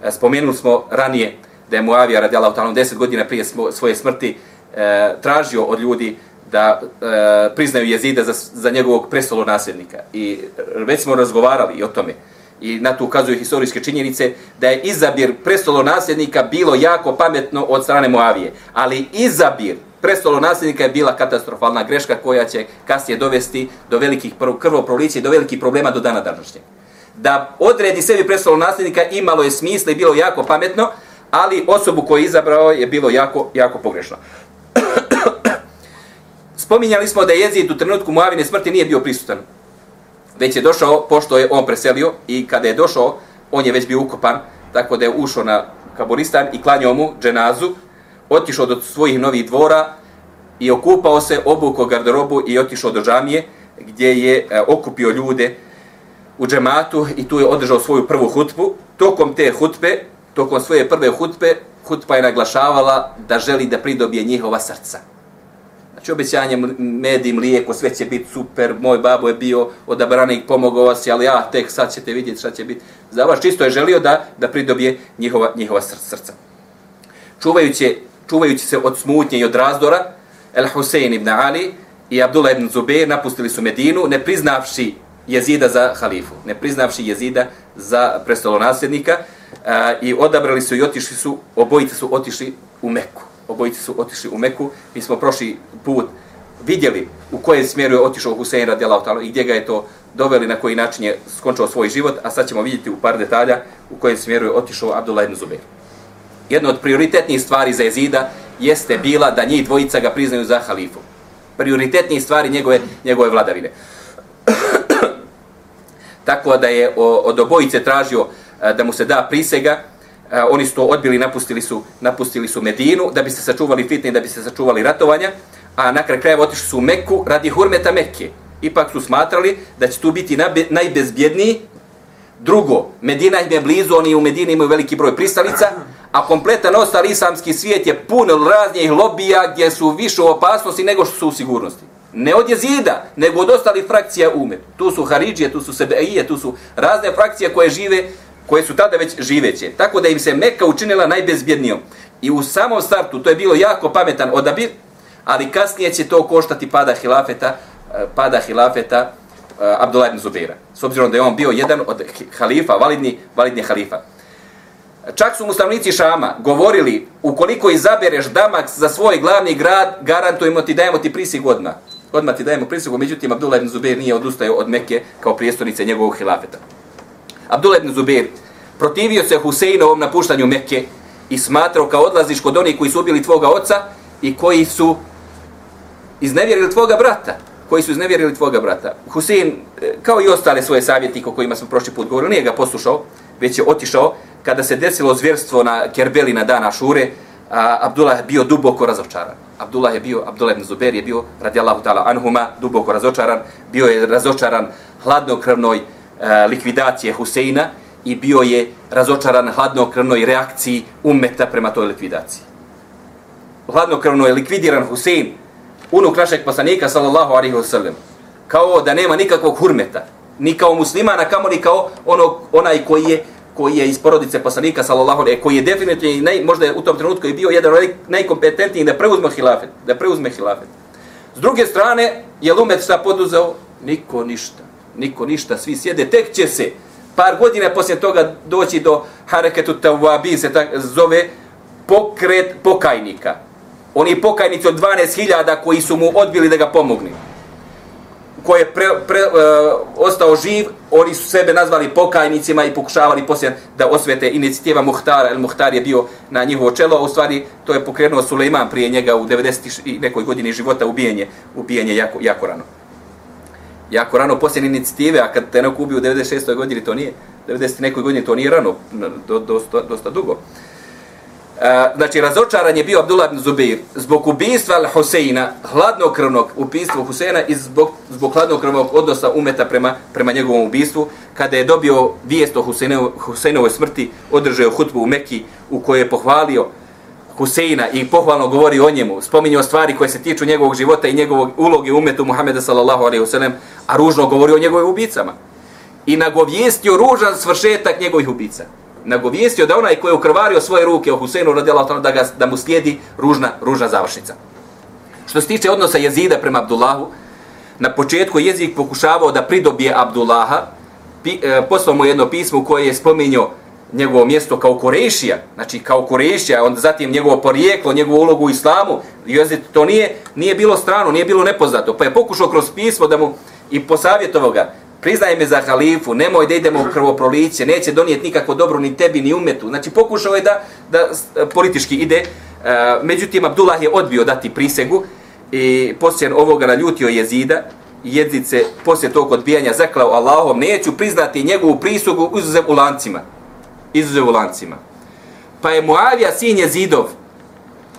[0.02, 1.36] E, spomenuli smo ranije
[1.70, 4.36] da je Muavija radijalahu ta'ala 10 godina prije svoje smrti
[4.76, 6.16] e, tražio od ljudi
[6.52, 9.98] da e, priznaju jezida za, za njegovog prestolo nasljednika.
[10.12, 12.14] I e, već smo razgovarali i o tome.
[12.60, 17.82] I na to ukazuju historijske činjenice da je izabir prestolo nasljednika bilo jako pametno od
[17.82, 18.52] strane Moavije.
[18.72, 25.18] Ali izabir prestolo nasljednika je bila katastrofalna greška koja će kasnije dovesti do velikih krvoprolića
[25.18, 26.64] i do velikih problema do dana današnjeg.
[27.16, 30.90] Da odredi sebi prestolo nasljednika imalo je smisla i bilo jako pametno,
[31.30, 34.16] ali osobu koju je izabrao je bilo jako, jako pogrešno.
[36.56, 39.38] Spominjali smo da je Jezid u trenutku Muavine smrti nije bio prisutan.
[40.38, 43.18] Već je došao, pošto je on preselio i kada je došao,
[43.52, 44.40] on je već bio ukopan,
[44.72, 45.64] tako da je ušao na
[45.96, 47.70] kaburistan i klanjao mu dženazu,
[48.28, 49.94] otišao do svojih novih dvora
[50.58, 53.46] i okupao se, obukao garderobu i otišao do džamije
[53.78, 55.56] gdje je e, okupio ljude
[56.38, 58.74] u džematu i tu je održao svoju prvu hutbu.
[58.96, 61.56] Tokom te hutbe, tokom svoje prve hutbe,
[61.88, 64.98] hutba je naglašavala da želi da pridobije njihova srca.
[65.92, 70.84] Znači obećanje med i mlijeko, sve će biti super, moj babo je bio odabranik, pomogao
[70.84, 72.80] vas, ali ja tek sad ćete vidjeti šta će biti.
[73.10, 76.32] Za vas čisto je želio da da pridobije njihova, njihova srca.
[77.42, 80.12] Čuvajući, čuvajući se od smutnje i od razdora,
[80.54, 81.74] El Husein ibn Ali
[82.10, 84.94] i Abdullah ibn Zubair napustili su Medinu, ne priznavši
[85.26, 87.46] jezida za halifu, ne priznavši jezida
[87.76, 89.16] za prestolonasljednika
[89.68, 94.30] a, i odabrali su i otišli su, obojice su otišli u Meku obojice su otišli
[94.30, 94.70] u Meku.
[94.94, 96.06] Mi smo prošli put
[96.66, 100.46] vidjeli u kojem smjeru je otišao Husein radijalahu ta'ala i gdje ga je to doveli,
[100.46, 103.96] na koji način je skončao svoj život, a sad ćemo vidjeti u par detalja u
[103.96, 105.60] kojem smjeru je otišao Abdullah ibn Zubair.
[106.50, 110.98] Jedna od prioritetnijih stvari za Jezida jeste bila da njih dvojica ga priznaju za halifu.
[111.56, 113.70] Prioritetnije stvari njegove, njegove vladavine.
[116.24, 118.26] Tako da je od obojice tražio
[118.62, 119.82] E, da mu se da prisega,
[120.30, 124.10] e, oni su to odbili, napustili su, napustili su Medinu da bi se sačuvali fitne,
[124.10, 125.30] da bi se sačuvali ratovanja,
[125.76, 128.30] a na kraj krajeva otišli su u Meku radi hurmeta Mekke.
[128.62, 130.38] Ipak su smatrali da će tu biti
[130.70, 131.60] najbezbjedniji.
[132.40, 135.66] Drugo, Medina im je blizu, oni u Medini imaju veliki broj pristalica,
[136.12, 141.04] a kompletan ostali islamski svijet je pun raznih lobija gdje su više u opasnosti nego
[141.04, 141.84] što su u sigurnosti.
[142.12, 144.60] Ne od jezida, nego od ostalih frakcija umet.
[144.76, 148.04] Tu su Haridžije, tu su Sebeije, tu su razne frakcije koje žive
[148.48, 149.70] koje su tada već živeće.
[149.76, 151.78] Tako da im se Meka učinila najbezbjednijom.
[152.22, 154.70] I u samom startu to je bilo jako pametan odabir,
[155.24, 157.56] ali kasnije će to koštati pada hilafeta,
[157.94, 160.54] eh, pada hilafeta eh, Abdullah ibn Zubaira.
[160.74, 162.02] S obzirom da je on bio jedan od
[162.38, 164.00] halifa, validni, validni halifa.
[165.14, 170.98] Čak su muslimnici Šama govorili, ukoliko izabereš Damak za svoj glavni grad, garantujemo ti, dajemo
[170.98, 171.74] ti prisig odmah.
[172.12, 176.16] Odmah ti dajemo prisigu, međutim Abdullah ibn Zubair nije odustao od Mekke kao prijestolnice njegovog
[176.16, 176.58] hilafeta.
[177.48, 178.26] Abdullah ibn Zubair
[178.78, 180.84] protivio se Huseinovom napuštanju Mekke
[181.30, 183.74] i smatrao kao odlaziš kod onih koji su ubili tvoga oca
[184.22, 184.96] i koji su
[186.20, 188.94] iznevjerili tvoga brata koji su iznevjerili tvoga brata.
[189.10, 192.52] Husein, e, kao i ostale svoje savjetnike o kojima smo prošli put govorili, nije ga
[192.52, 193.02] poslušao,
[193.40, 197.10] već je otišao kada se desilo zvjerstvo na Kerbeli na dana Šure,
[197.50, 199.34] a Abdullah je bio duboko razočaran.
[199.58, 203.38] Abdullah je bio, Abdullah ibn Zubair je bio, radijallahu ta'ala anhuma, duboko razočaran,
[203.72, 204.66] bio je razočaran
[205.04, 205.80] hladnokrvnoj
[206.20, 207.70] E, likvidacije Huseina
[208.04, 212.42] i bio je razočaran hladnokrvnoj reakciji umeta prema toj likvidaciji.
[213.72, 215.34] Hladnokrvno je likvidiran Husein,
[215.90, 217.94] unuk našeg poslanika, sallallahu alaihi wa sallam,
[218.48, 220.04] kao da nema nikakvog hurmeta,
[220.38, 224.82] ni kao muslimana, kamo ni kao ono, onaj koji je koji je iz porodice poslanika
[224.84, 227.90] sallallahu alejhi koji je definitivno naj, možda je u tom trenutku je bio jedan od
[228.08, 230.68] najkompetentnijih da preuzme hilafet, da preuzme hilafet.
[231.36, 233.54] S druge strane, je Lumet šta poduzeo?
[233.84, 234.67] Niko ništa
[234.98, 236.70] niko ništa, svi sjede, tek će se
[237.16, 241.28] par godina poslije toga doći do Hareketu Tawabi, se tak zove
[241.86, 243.34] pokret pokajnika.
[243.94, 247.10] Oni pokajnici od 12.000 koji su mu odbili da ga pomogni.
[248.42, 249.24] Ko je pre, pre, e,
[249.96, 255.30] ostao živ, oni su sebe nazvali pokajnicima i pokušavali poslije da osvete inicijativa Muhtara.
[255.30, 258.88] El Muhtar je bio na njihovo čelo, a u stvari to je pokrenuo Suleiman prije
[258.88, 260.00] njega u 90.
[260.00, 262.77] nekoj godini života ubijenje, ubijenje jako, jako rano
[263.90, 266.54] jako rano poslije inicijative, a kad te neko ubio u 96.
[266.54, 267.12] godini, to nije,
[267.48, 267.80] 90.
[267.80, 268.74] nekoj godini, to nije rano,
[269.28, 270.36] do, dosta, dosta dugo.
[271.60, 277.54] E, znači razočaran je bio Abdullah ibn Zubir zbog ubistva Al-Huseina, hladnokrvnog ubijstva Huseina i
[277.54, 282.62] zbog, zbog hladnokrvnog odnosa umeta prema, prema njegovom ubistvu, kada je dobio vijest o
[283.18, 286.66] Huseinovoj smrti, održao hutbu u Mekki u kojoj je pohvalio
[287.38, 291.50] Huseina i pohvalno govori o njemu, spominjao stvari koje se tiču njegovog života i njegovog
[291.56, 293.50] uloge umetu Muhameda sallallahu alaihi wasallam,
[293.86, 295.32] a ružno govori o njegovim ubicama.
[296.06, 298.64] I nagovijestio ružan svršetak njegovih ubica
[299.08, 302.56] nagovijestio da onaj koji je ukrvario svoje ruke o Huseinu radijalahu da, ga, da mu
[302.56, 304.34] slijedi ružna, ružna završnica.
[305.26, 307.06] Što se tiče odnosa jezida prema Abdullahu,
[307.78, 310.66] na početku jezik pokušavao da pridobije Abdullaha,
[311.22, 313.50] pi, e, poslao mu jedno pismo koje je spominjao
[313.92, 319.00] njegovo mjesto kao Korešija, znači kao Korešija, onda zatim njegovo porijeklo, njegovu ulogu u islamu,
[319.26, 323.16] jezid, to nije, nije bilo strano, nije bilo nepoznato, pa je pokušao kroz pismo da
[323.16, 323.34] mu
[323.70, 328.54] i posavjetovao ga, priznaj me za halifu, nemoj da idemo u krvoproliće, neće donijeti nikako
[328.54, 329.68] dobro ni tebi ni umetu.
[329.68, 332.24] Znači pokušao je da, da e, politički ide, e,
[333.02, 335.04] međutim Abdullah je odbio dati prisegu
[335.52, 337.62] i poslije ovoga naljutio jezida,
[338.04, 343.37] jezid se poslije tog odbijanja zaklao Allahom, neću priznati njegovu prisugu izuzev u lancima.
[343.92, 344.76] Izuzev u lancima.
[345.62, 347.04] Pa je Muavija sin jezidov,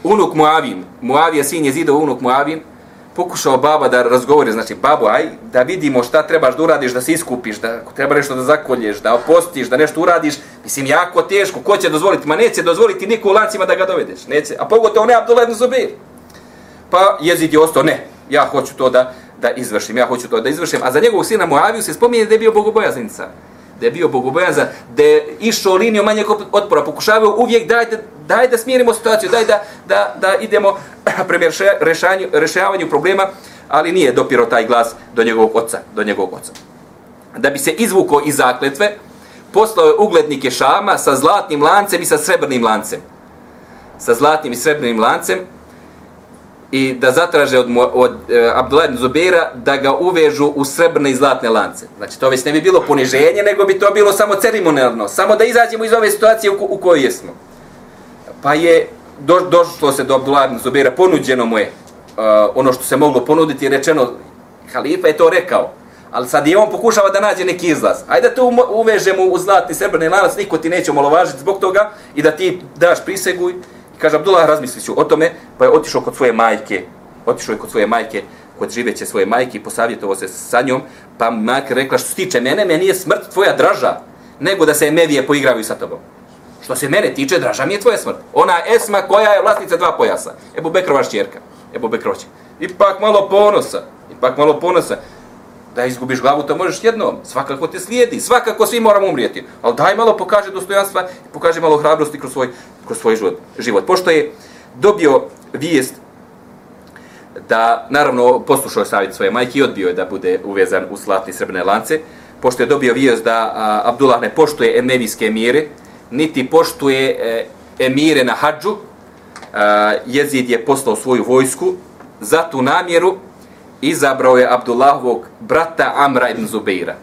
[0.03, 2.61] unuk Muavin, Muavija sin jezidov, unuk Muavin,
[3.15, 7.13] pokušao baba da razgovori, znači babo, aj, da vidimo šta trebaš da uradiš, da se
[7.13, 11.77] iskupiš, da treba nešto da zakolješ, da opostiš, da nešto uradiš, mislim, jako teško, ko
[11.77, 12.27] će dozvoliti?
[12.27, 15.53] Ma neće dozvoliti niko u lancima da ga dovedeš, neće, a pogotovo ne Abdullah ibn
[15.53, 15.89] Zubir.
[16.89, 20.49] Pa jezid je ostao, ne, ja hoću to da, da izvršim, ja hoću to da
[20.49, 23.27] izvršim, a za njegovog sina Muaviju se spominje da je bio bogobojaznica
[23.79, 28.47] da je bio bogobojazan, da je išao liniju manjeg otpora, pokušavao uvijek daj da, daj
[28.47, 30.77] da smirimo situaciju, daj da, da, da idemo
[31.27, 31.45] prema
[31.81, 33.27] rešavanju, rešavanju problema,
[33.67, 36.51] ali nije dopiro taj glas do njegovog oca, do njegovog oca.
[37.37, 38.97] Da bi se izvuko iz zakletve,
[39.53, 42.99] poslao je uglednike Šama sa zlatnim lancem i sa srebrnim lancem.
[43.99, 45.39] Sa zlatnim i srebrnim lancem,
[46.71, 51.15] i da zatraže od, od e, Abdullah ibn Zubeira da ga uvežu u srebrne i
[51.15, 51.87] zlatne lance.
[51.97, 55.07] Znači, to već ne bi bilo poniženje, nego bi to bilo samo ceremonijalno.
[55.07, 57.29] Samo da izađemo iz ove situacije u, u kojoj jesmo.
[58.43, 58.87] Pa je
[59.19, 61.71] do, došlo se do Abdullah ibn Zubeira, ponuđeno mu je e,
[62.55, 64.11] ono što se moglo ponuditi, rečeno,
[64.73, 65.71] halifa je to rekao.
[66.11, 67.97] Ali sad je on pokušava da nađe neki izlaz.
[68.07, 72.21] Ajde da to uvežemo u zlatni srebrni lanac, niko ti neće omalovažiti zbog toga i
[72.21, 73.51] da ti daš prisegu
[73.99, 76.83] Kaže, Abdullah, razmislit ću o tome, pa je otišao kod svoje majke,
[77.25, 78.23] otišao je kod svoje majke,
[78.59, 80.81] kod živeće svoje majke i posavjetovao se sa njom,
[81.17, 83.99] pa majka rekla, što se tiče mene, meni je smrt tvoja draža,
[84.39, 85.99] nego da se Mevije poigravaju sa tobom.
[86.63, 88.17] Što se mene tiče, draža mi je tvoja smrt.
[88.33, 90.33] Ona Esma koja je vlasnica dva pojasa.
[90.57, 91.39] Ebu Bekrova šćerka.
[91.75, 92.17] Ebu Bekrova
[92.59, 93.83] Ipak malo ponosa.
[94.11, 94.97] Ipak malo ponosa
[95.75, 97.15] da izgubiš glavu, to možeš jednom.
[97.23, 99.43] Svakako te slijedi, svakako svi moramo umrijeti.
[99.61, 102.49] Ali daj malo pokaže dostojanstva i pokaže malo hrabrosti kroz svoj,
[102.85, 103.39] kroz svoj život.
[103.59, 103.85] život.
[103.85, 104.31] Pošto je
[104.75, 105.21] dobio
[105.53, 105.93] vijest
[107.49, 111.33] da, naravno, poslušao je savjet svoje majke i odbio je da bude uvezan u slatni
[111.33, 111.99] srebrne lance,
[112.41, 115.67] pošto je dobio vijest da a, Abdullah ne poštuje emevijske emire,
[116.11, 117.45] niti poštuje e,
[117.79, 118.75] emire na hađu,
[119.53, 121.73] a, jezid je poslao svoju vojsku
[122.21, 123.17] za tu namjeru
[123.81, 126.95] izabrao je Abdullahovog brata Amra ibn Zubeira.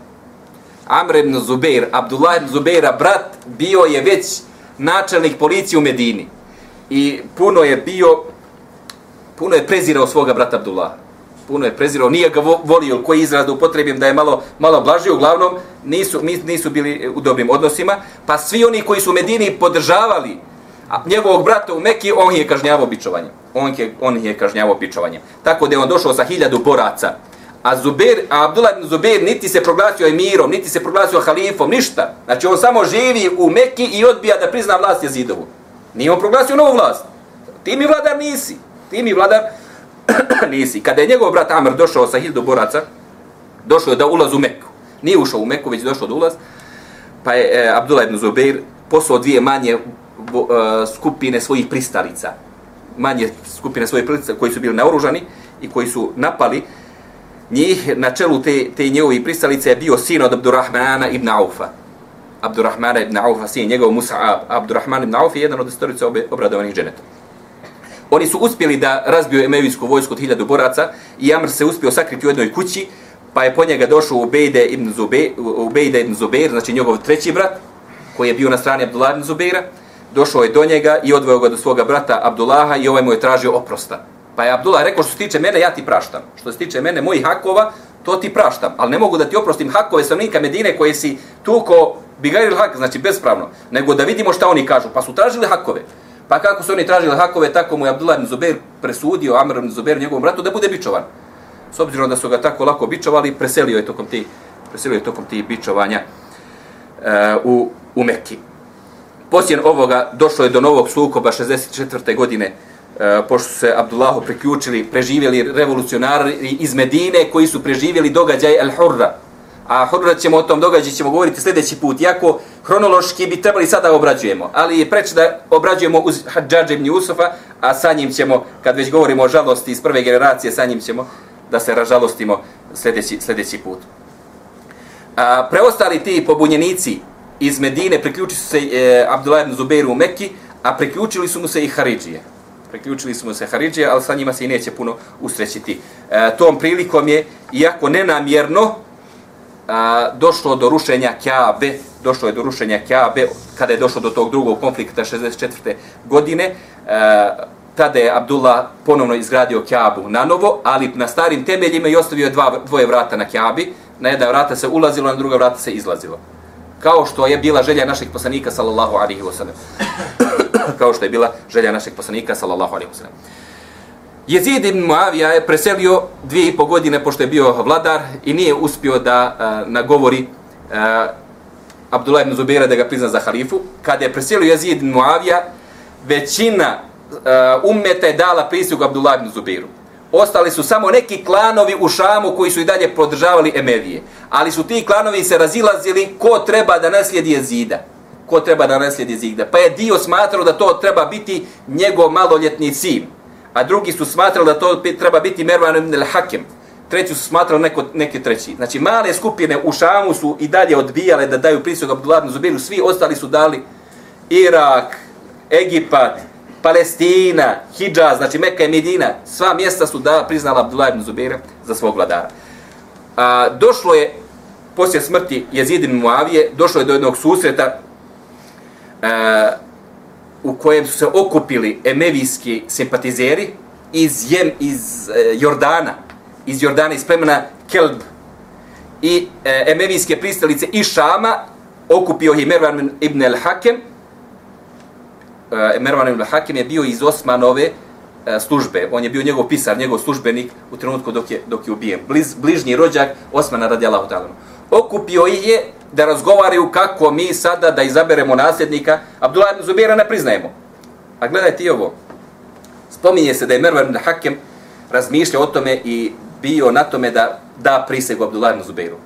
[0.86, 4.26] Amr ibn Zubeir, Abdullah ibn Zubeira, brat, bio je već
[4.78, 6.28] načelnik policije u Medini.
[6.90, 8.22] I puno je bio,
[9.38, 10.90] puno je prezirao svoga brata Abdullah.
[11.48, 15.10] Puno je prezirao, nije ga volio, koji izraz da upotrebim da je malo, malo blaži,
[15.10, 17.96] uglavnom nisu, nisu bili u dobrim odnosima.
[18.26, 20.38] Pa svi oni koji su u Medini podržavali
[20.90, 23.30] a njegovog brata u Mekiji, on je kažnjavao bičovanjem.
[23.54, 25.20] On je, on je kažnjavao bičovanjem.
[25.42, 27.14] Tako da je on došao sa hiljadu boraca.
[27.62, 32.14] A Zubair, a Abdullah ibn Zubair niti se proglasio emirom, niti se proglasio halifom, ništa.
[32.24, 35.46] Znači on samo živi u Mekki i odbija da prizna vlast jezidovu.
[35.94, 37.04] Nije on proglasio novu vlast.
[37.64, 38.56] Ti mi vladar nisi.
[38.90, 39.42] Ti mi vladar
[40.50, 40.80] nisi.
[40.80, 42.82] Kada je njegov brat Amr došao sa hiljadu boraca,
[43.64, 44.68] došao je da ulaz u Mekku.
[45.02, 46.32] Nije ušao u Mekku, već došao da ulaz.
[47.24, 49.78] Pa je e, Abdullah ibn Zubair poslao dvije manje
[50.32, 50.48] uh,
[50.96, 52.32] skupine svojih pristalica,
[52.98, 55.22] manje skupine svojih pristalica koji su bili naoružani
[55.60, 56.62] i koji su napali
[57.50, 61.68] njih, na čelu te, te njegovi pristalice je bio sin od Abdurrahmana ibn Aufa.
[62.40, 64.38] Abdurrahmana ibn Aufa, sin njegov Musa'ab.
[64.48, 67.02] Abdurrahman ibn Auf je jedan od istorica obradovanih dženeta.
[68.10, 70.88] Oni su uspjeli da razbiju emevijsku vojsku od hiljadu boraca
[71.20, 72.86] i Amr se uspio sakriti u jednoj kući,
[73.34, 77.58] pa je po njega došao Ubejde ibn Zubeir, Ubejde ibn Zubeir, znači njegov treći brat,
[78.16, 79.62] koji je bio na strani Abdullah ibn Zubeira,
[80.16, 83.20] došao je do njega i odveo ga do svoga brata Abdullaha i ovaj mu je
[83.20, 84.04] tražio oprosta.
[84.36, 86.22] Pa je Abdullah rekao što se tiče mene, ja ti praštam.
[86.40, 87.72] Što se tiče mene, mojih hakova,
[88.04, 88.74] to ti praštam.
[88.76, 92.98] Ali ne mogu da ti oprostim hakove stanovnika Medine koje si tuko bigaril hak, znači
[92.98, 93.48] bespravno.
[93.70, 94.88] Nego da vidimo šta oni kažu.
[94.94, 95.82] Pa su tražili hakove.
[96.28, 99.70] Pa kako su oni tražili hakove, tako mu je Abdullah ibn Zubair presudio Amr ibn
[99.70, 101.02] Zubair njegovom bratu da bude bičovan.
[101.72, 104.26] S obzirom da su ga tako lako bičovali, preselio je tokom ti
[104.70, 106.00] preselio je tokom ti bičovanja
[106.98, 107.04] uh,
[107.44, 108.38] u, u Mekki.
[109.30, 112.16] Poslije ovoga došlo je do novog sukoba 64.
[112.16, 112.52] godine,
[113.00, 119.10] e, pošto su se Abdullahu priključili, preživjeli revolucionari iz Medine koji su preživjeli događaj Al-Hurra,
[119.68, 123.92] a Hurra ćemo o tom događaju ćemo govoriti sljedeći put, iako hronološki bi trebali sada
[123.92, 128.76] obrađujemo, ali je preč da obrađujemo uz Hadžadž ibn Jusufa, a sa njim ćemo, kad
[128.76, 131.08] već govorimo o žalosti iz prve generacije, sa njim ćemo
[131.50, 132.42] da se ražalostimo
[132.74, 133.78] sljedeći, sljedeći put.
[135.16, 137.00] A, preostali ti pobunjenici
[137.40, 140.30] iz Medine priključili su se e, Abdullah ibn Zubeiru u Mekki,
[140.62, 142.20] a priključili su mu se i Haridžije.
[142.70, 145.80] Priključili su mu se Haridžije, ali sa njima se i neće puno usrećiti.
[146.10, 148.74] E, tom prilikom je, iako nenamjerno,
[149.68, 154.30] a, došlo do rušenja Kjabe, došlo je do rušenja Kjabe, kada je došlo do tog
[154.30, 155.74] drugog konflikta 64.
[156.04, 156.54] godine,
[156.88, 157.30] a,
[157.74, 162.60] tada je Abdullah ponovno izgradio Kjabu na novo, ali na starim temeljima i ostavio dva,
[162.66, 166.18] dvoje vrata na Kjabi, na jedna vrata se ulazilo, na druga vrata se izlazilo.
[166.80, 169.56] Kao što je bila želja naših poslanika, sallallahu alaihi wasallam.
[170.78, 173.16] Kao što je bila želja naših poslanika, sallallahu alaihi wasallam.
[174.26, 178.54] Jezid ibn Muavija je preselio dvije i po godine pošto je bio vladar i nije
[178.54, 180.76] uspio da uh, nagovori uh,
[181.90, 183.60] Abdullah ibn Zubaira da ga prizna za halifu.
[183.82, 185.42] Kada je preselio Jezid ibn Muavija,
[186.06, 186.78] većina
[187.10, 187.16] uh,
[187.70, 189.66] ummeta je dala prisug Abdullah ibn Zubiru.
[190.16, 194.02] Ostali su samo neki klanovi u Šamu koji su i dalje podržavali Emevije.
[194.30, 197.84] Ali su ti klanovi se razilazili ko treba da naslijedi Jezida.
[198.26, 199.46] Ko treba da naslijedi Jezida.
[199.46, 203.16] Pa je dio smatrao da to treba biti njegov maloljetni sin
[203.56, 206.40] a drugi su smatrali da to treba biti Mervan ibn al-Hakim.
[206.88, 208.54] Treći su smatrali neko, neki treći.
[208.56, 212.58] Znači, male skupine u Šamu su i dalje odbijale da daju prisog Abdullah ibn Zubiru.
[212.58, 213.62] Svi ostali su dali
[214.30, 214.96] Irak,
[215.50, 216.20] Egipat,
[216.62, 219.14] Palestina, Hidžaz, znači Mekka i Medina.
[219.24, 222.28] Sva mjesta su da priznala Abdullah ibn Zubira za svog vladara.
[223.16, 224.14] A, došlo je,
[224.76, 227.78] poslije smrti Jezidin Muavije, došlo je do jednog susreta
[229.02, 229.50] a,
[230.42, 233.50] u kojem su se okupili emevijski simpatizeri
[233.92, 235.94] iz, jem, iz e, Jordana,
[236.46, 238.00] iz Jordana, iz plemena Kelb
[239.02, 241.44] i e, emevijske pristalice i Šama,
[241.88, 243.76] okupio je Mervan ibn al-Hakem.
[245.52, 247.70] E, Mervan ibn al-Hakem je bio iz Osmanove
[248.26, 248.88] e, službe.
[248.92, 252.00] On je bio njegov pisar, njegov službenik u trenutku dok je, dok je ubijen.
[252.08, 254.08] Bliz, bližnji rođak Osmana radi Allahu
[254.70, 258.98] Okupio ih je da razgovaraju kako mi sada da izaberemo nasljednika.
[259.20, 260.52] Abdullah ibn Zubira ne priznajemo.
[261.20, 261.94] A gledaj ti ovo.
[262.90, 264.36] Spominje se da je Mervan ibn Hakim
[264.90, 268.96] razmišljao o tome i bio na tome da da prisegu Abdullah ibn Zubiru.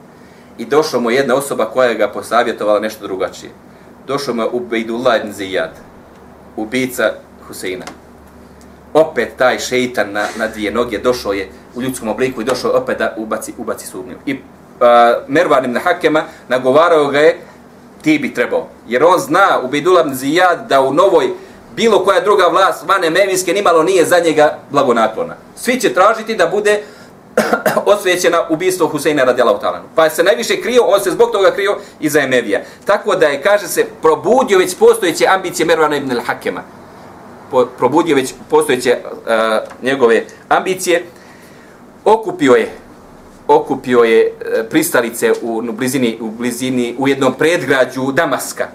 [0.59, 3.53] I došla mu jedna osoba koja ga posavjetovala nešto drugačije.
[4.07, 5.71] Došao mu je Ubejdullah ibn Zijad,
[6.63, 7.13] ubica
[7.49, 7.85] Huseina.
[8.95, 12.99] Opet taj šeitan na, na dvije noge došao je u ljudskom obliku i došao opet
[12.99, 14.17] da ubaci, ubaci sumnju.
[14.27, 14.39] I uh,
[15.29, 17.41] Mervan ibn Hakema nagovarao ga je
[18.03, 18.69] ti bi trebao.
[18.89, 21.31] Jer on zna u Bidulab Zijad da u novoj
[21.77, 25.37] bilo koja druga vlast van Emevijske nimalo nije za njega blagonaklona.
[25.57, 26.83] Svi će tražiti da bude
[27.95, 29.85] osvećena ubistvo Huseina radijalahu talanu.
[29.95, 32.61] Pa se najviše krio, on se zbog toga krio i za Emevija.
[32.85, 36.61] Tako da je, kaže se, probudio već postojeće ambicije Mervana ibn al-Hakema.
[37.79, 39.23] probudio već postojeće uh,
[39.83, 41.05] njegove ambicije.
[42.05, 42.69] Okupio je
[43.51, 44.33] okupio je e,
[44.71, 48.69] pristalice u, u blizini u blizini u jednom predgrađu Damaska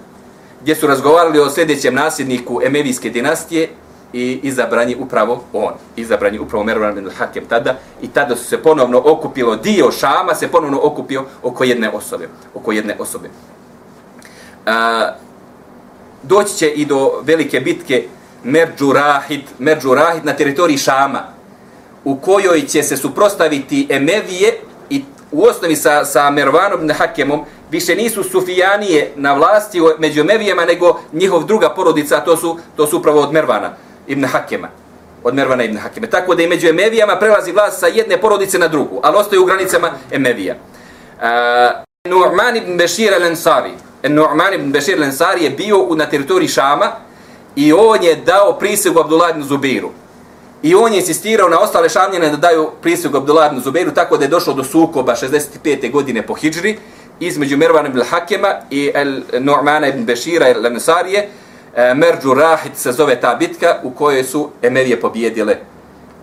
[0.62, 3.68] gdje su razgovarali o sljedećem nasljedniku Emevijske dinastije
[4.12, 9.02] i izabrani upravo on, izabrani upravo Mervan bin Hakem tada i tada su se ponovno
[9.04, 13.30] okupilo dio Šama se ponovno okupio oko jedne osobe, oko jedne osobe.
[14.66, 15.12] A,
[16.22, 18.04] doći će i do velike bitke
[18.44, 21.22] Merđurahid, Merđurahid na teritoriji Šama,
[22.04, 27.94] u kojoj će se suprostaviti Emevije i u osnovi sa, sa Mervanom ibn Hakemom više
[27.94, 33.20] nisu Sufijanije na vlasti među Emevijama nego njihov druga porodica, to su, to su upravo
[33.20, 34.68] od Mervana ibn Hakema.
[35.24, 36.06] Od Mervana ibn Hakeme.
[36.10, 39.44] Tako da i među Emevijama prelazi vlast sa jedne porodice na drugu, ali ostaje u
[39.44, 40.54] granicama Emevija.
[40.54, 41.22] Uh,
[42.08, 43.72] Nu'man ibn Bešir al-Ansari.
[44.02, 46.92] Nu'man ibn Bešir al-Ansari je bio na teritoriji Šama
[47.56, 49.90] i on je dao prisegu Abdullah ibn Zubiru.
[50.62, 54.24] I on je insistirao na ostale šamljene da daju prisegu Abdullah ibn Zubeiru, tako da
[54.24, 55.92] je došlo do sukoba 65.
[55.92, 56.78] godine po Hidžri
[57.20, 61.24] između Mervana ibn Hakema i El Nu'mana ibn Bešira al-Ansarije,
[61.76, 65.56] E, Merđu Rahid se zove ta bitka u kojoj su Emerije pobjedile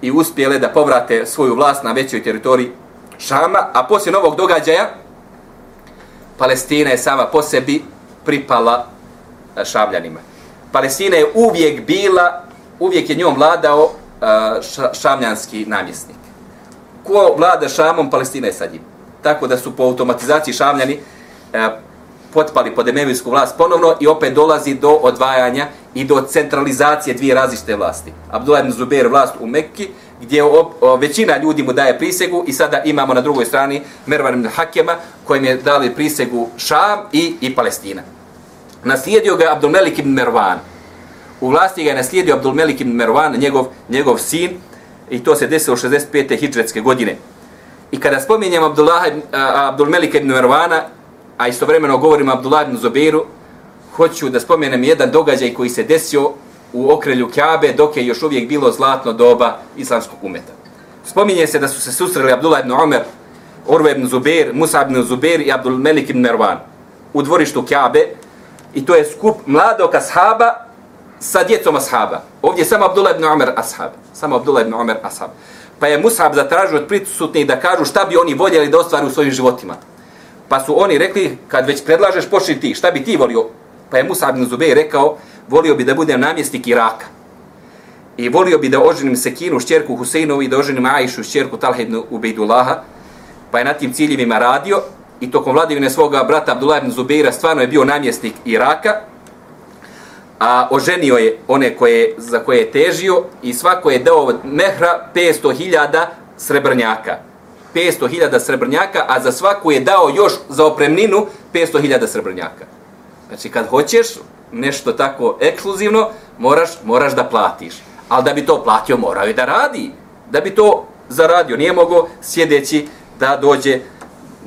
[0.02, 2.72] i uspjele da povrate svoju vlast na većoj teritoriji
[3.18, 4.90] Šama, a poslije novog događaja
[6.38, 7.84] Palestina je sama po sebi
[8.26, 8.88] pripala
[9.58, 10.20] e, Šamljanima.
[10.72, 12.44] Palestina je uvijek bila,
[12.80, 14.26] uvijek je njom vladao e,
[15.02, 16.18] šamljanski namjesnik.
[17.04, 18.82] Ko vlada Šamom, Palestina je sa njim.
[19.22, 21.00] Tako da su po automatizaciji šamljani
[21.54, 21.70] e,
[22.34, 27.76] potpali pod emevijsku vlast ponovno i opet dolazi do odvajanja i do centralizacije dvije različite
[27.76, 28.14] vlasti.
[28.32, 29.90] Abdullah ibn Zubair vlast u Mekki,
[30.22, 34.34] gdje o, o, većina ljudi mu daje prisegu i sada imamo na drugoj strani Mervan
[34.34, 38.02] ibn Hakema kojim je dali prisegu Šam i, i Palestina.
[38.84, 40.60] Naslijedio ga Abdulmelik ibn Mervan.
[41.42, 44.52] U vlasti ga je naslijedio Abdulmelik ibn Mervan, njegov, njegov sin,
[45.10, 46.40] i to se desilo 65.
[46.40, 47.16] hijđretske godine.
[47.92, 49.04] I kada spominjem Abdullah,
[49.56, 50.82] Abdulmelik ibn Mervana,
[51.38, 53.26] a istovremeno govorim Abdullah ibn Zubeiru,
[53.96, 56.32] hoću da spomenem jedan događaj koji se desio
[56.74, 60.54] u okrelju Kjabe dok je još uvijek bilo zlatno doba islamskog umeta.
[61.06, 63.02] Spominje se da su se susreli Abdullah ibn Omer,
[63.68, 66.60] Orve ibn Zubir, Musa ibn Zubir i Abdul Melik ibn Mervan
[67.14, 68.08] u dvorištu Kjabe
[68.74, 70.54] i to je skup mladog ashaba
[71.20, 72.22] sa djecom ashaba.
[72.42, 73.92] Ovdje je samo Abdullah ibn Omer ashab.
[74.14, 75.30] Samo Abdullah ibn Omer ashab.
[75.80, 79.10] Pa je Musab zatražio od prisutnih da kažu šta bi oni voljeli da ostvari u
[79.10, 79.76] svojim životima.
[80.54, 83.46] Pa su oni rekli, kad već predlažeš, počni ti, šta bi ti volio?
[83.90, 85.18] Pa je Musa ibn Zubej rekao,
[85.50, 87.06] volio bi da budem namjesnik Iraka.
[88.18, 92.04] I volio bi da oženim Sekinu, šćerku Huseinovi, i da oženim Ajšu, šćerku Talha ibn
[92.10, 92.84] Ubejdullaha.
[93.52, 94.82] Pa je na tim ciljevima radio
[95.20, 99.02] i tokom vladivine svoga brata Abdullah ibn Zubeira stvarno je bio namjesnik Iraka,
[100.40, 106.06] a oženio je one koje, za koje je težio i svako je dao mehra 500.000
[106.38, 107.33] srebrnjaka.
[107.76, 112.66] 500.000 srebrnjaka, a za svaku je dao još za opremninu 500.000 srebrnjaka.
[113.28, 114.08] Znači, kad hoćeš
[114.52, 116.10] nešto tako ekskluzivno,
[116.40, 117.74] moraš, moraš da platiš.
[118.10, 119.92] Ali da bi to platio, morao je da radi.
[120.32, 121.58] Da bi to zaradio.
[121.58, 122.88] Nije mogo sjedeći
[123.20, 123.80] da dođe,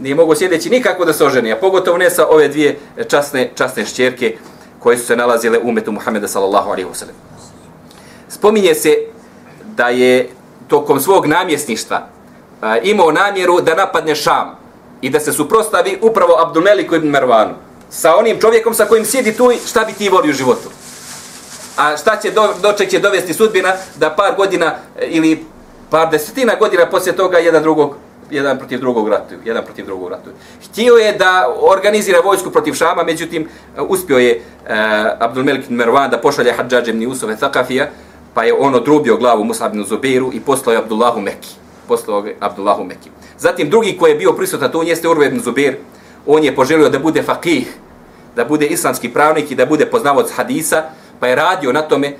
[0.01, 3.87] nije mogo sjedeći nikako da se oženi, a pogotovo ne sa ove dvije časne, časne
[3.87, 4.37] šćerke
[4.79, 7.16] koje su se nalazile u umetu Muhameda sallallahu alaihi wasallam.
[8.29, 8.97] Spominje se
[9.64, 10.29] da je
[10.68, 12.09] tokom svog namjesništva
[12.83, 14.57] imao namjeru da napadne Šam
[15.01, 17.55] i da se suprostavi upravo Abdulmeliku ibn Mervanu
[17.91, 20.69] sa onim čovjekom sa kojim sjedi tu šta bi ti volio u životu.
[21.77, 25.45] A šta će do, doček će dovesti sudbina da par godina e, ili
[25.91, 27.97] par desetina godina poslije toga jedan drugog
[28.31, 30.35] jedan protiv drugog ratuju, jedan protiv drugog ratuju.
[30.65, 34.71] Htio je da organizira vojsku protiv Šama, međutim e, uspio je uh,
[35.19, 37.87] Abdulmelik Mervan da pošalje Hadžađe ibn Yusuf Thaqafija,
[38.35, 41.49] pa je on odrubio glavu Musab ibn Zubeiru i poslao je Abdullahu Mekki.
[41.89, 43.11] Poslao ga Abdullahu Mekki.
[43.39, 45.76] Zatim drugi koji je bio prisutan to jeste Urve ibn Zubir,
[46.26, 47.66] on je poželio da bude fakih,
[48.37, 50.82] da bude islamski pravnik i da bude poznavac hadisa,
[51.20, 52.12] pa je radio na tome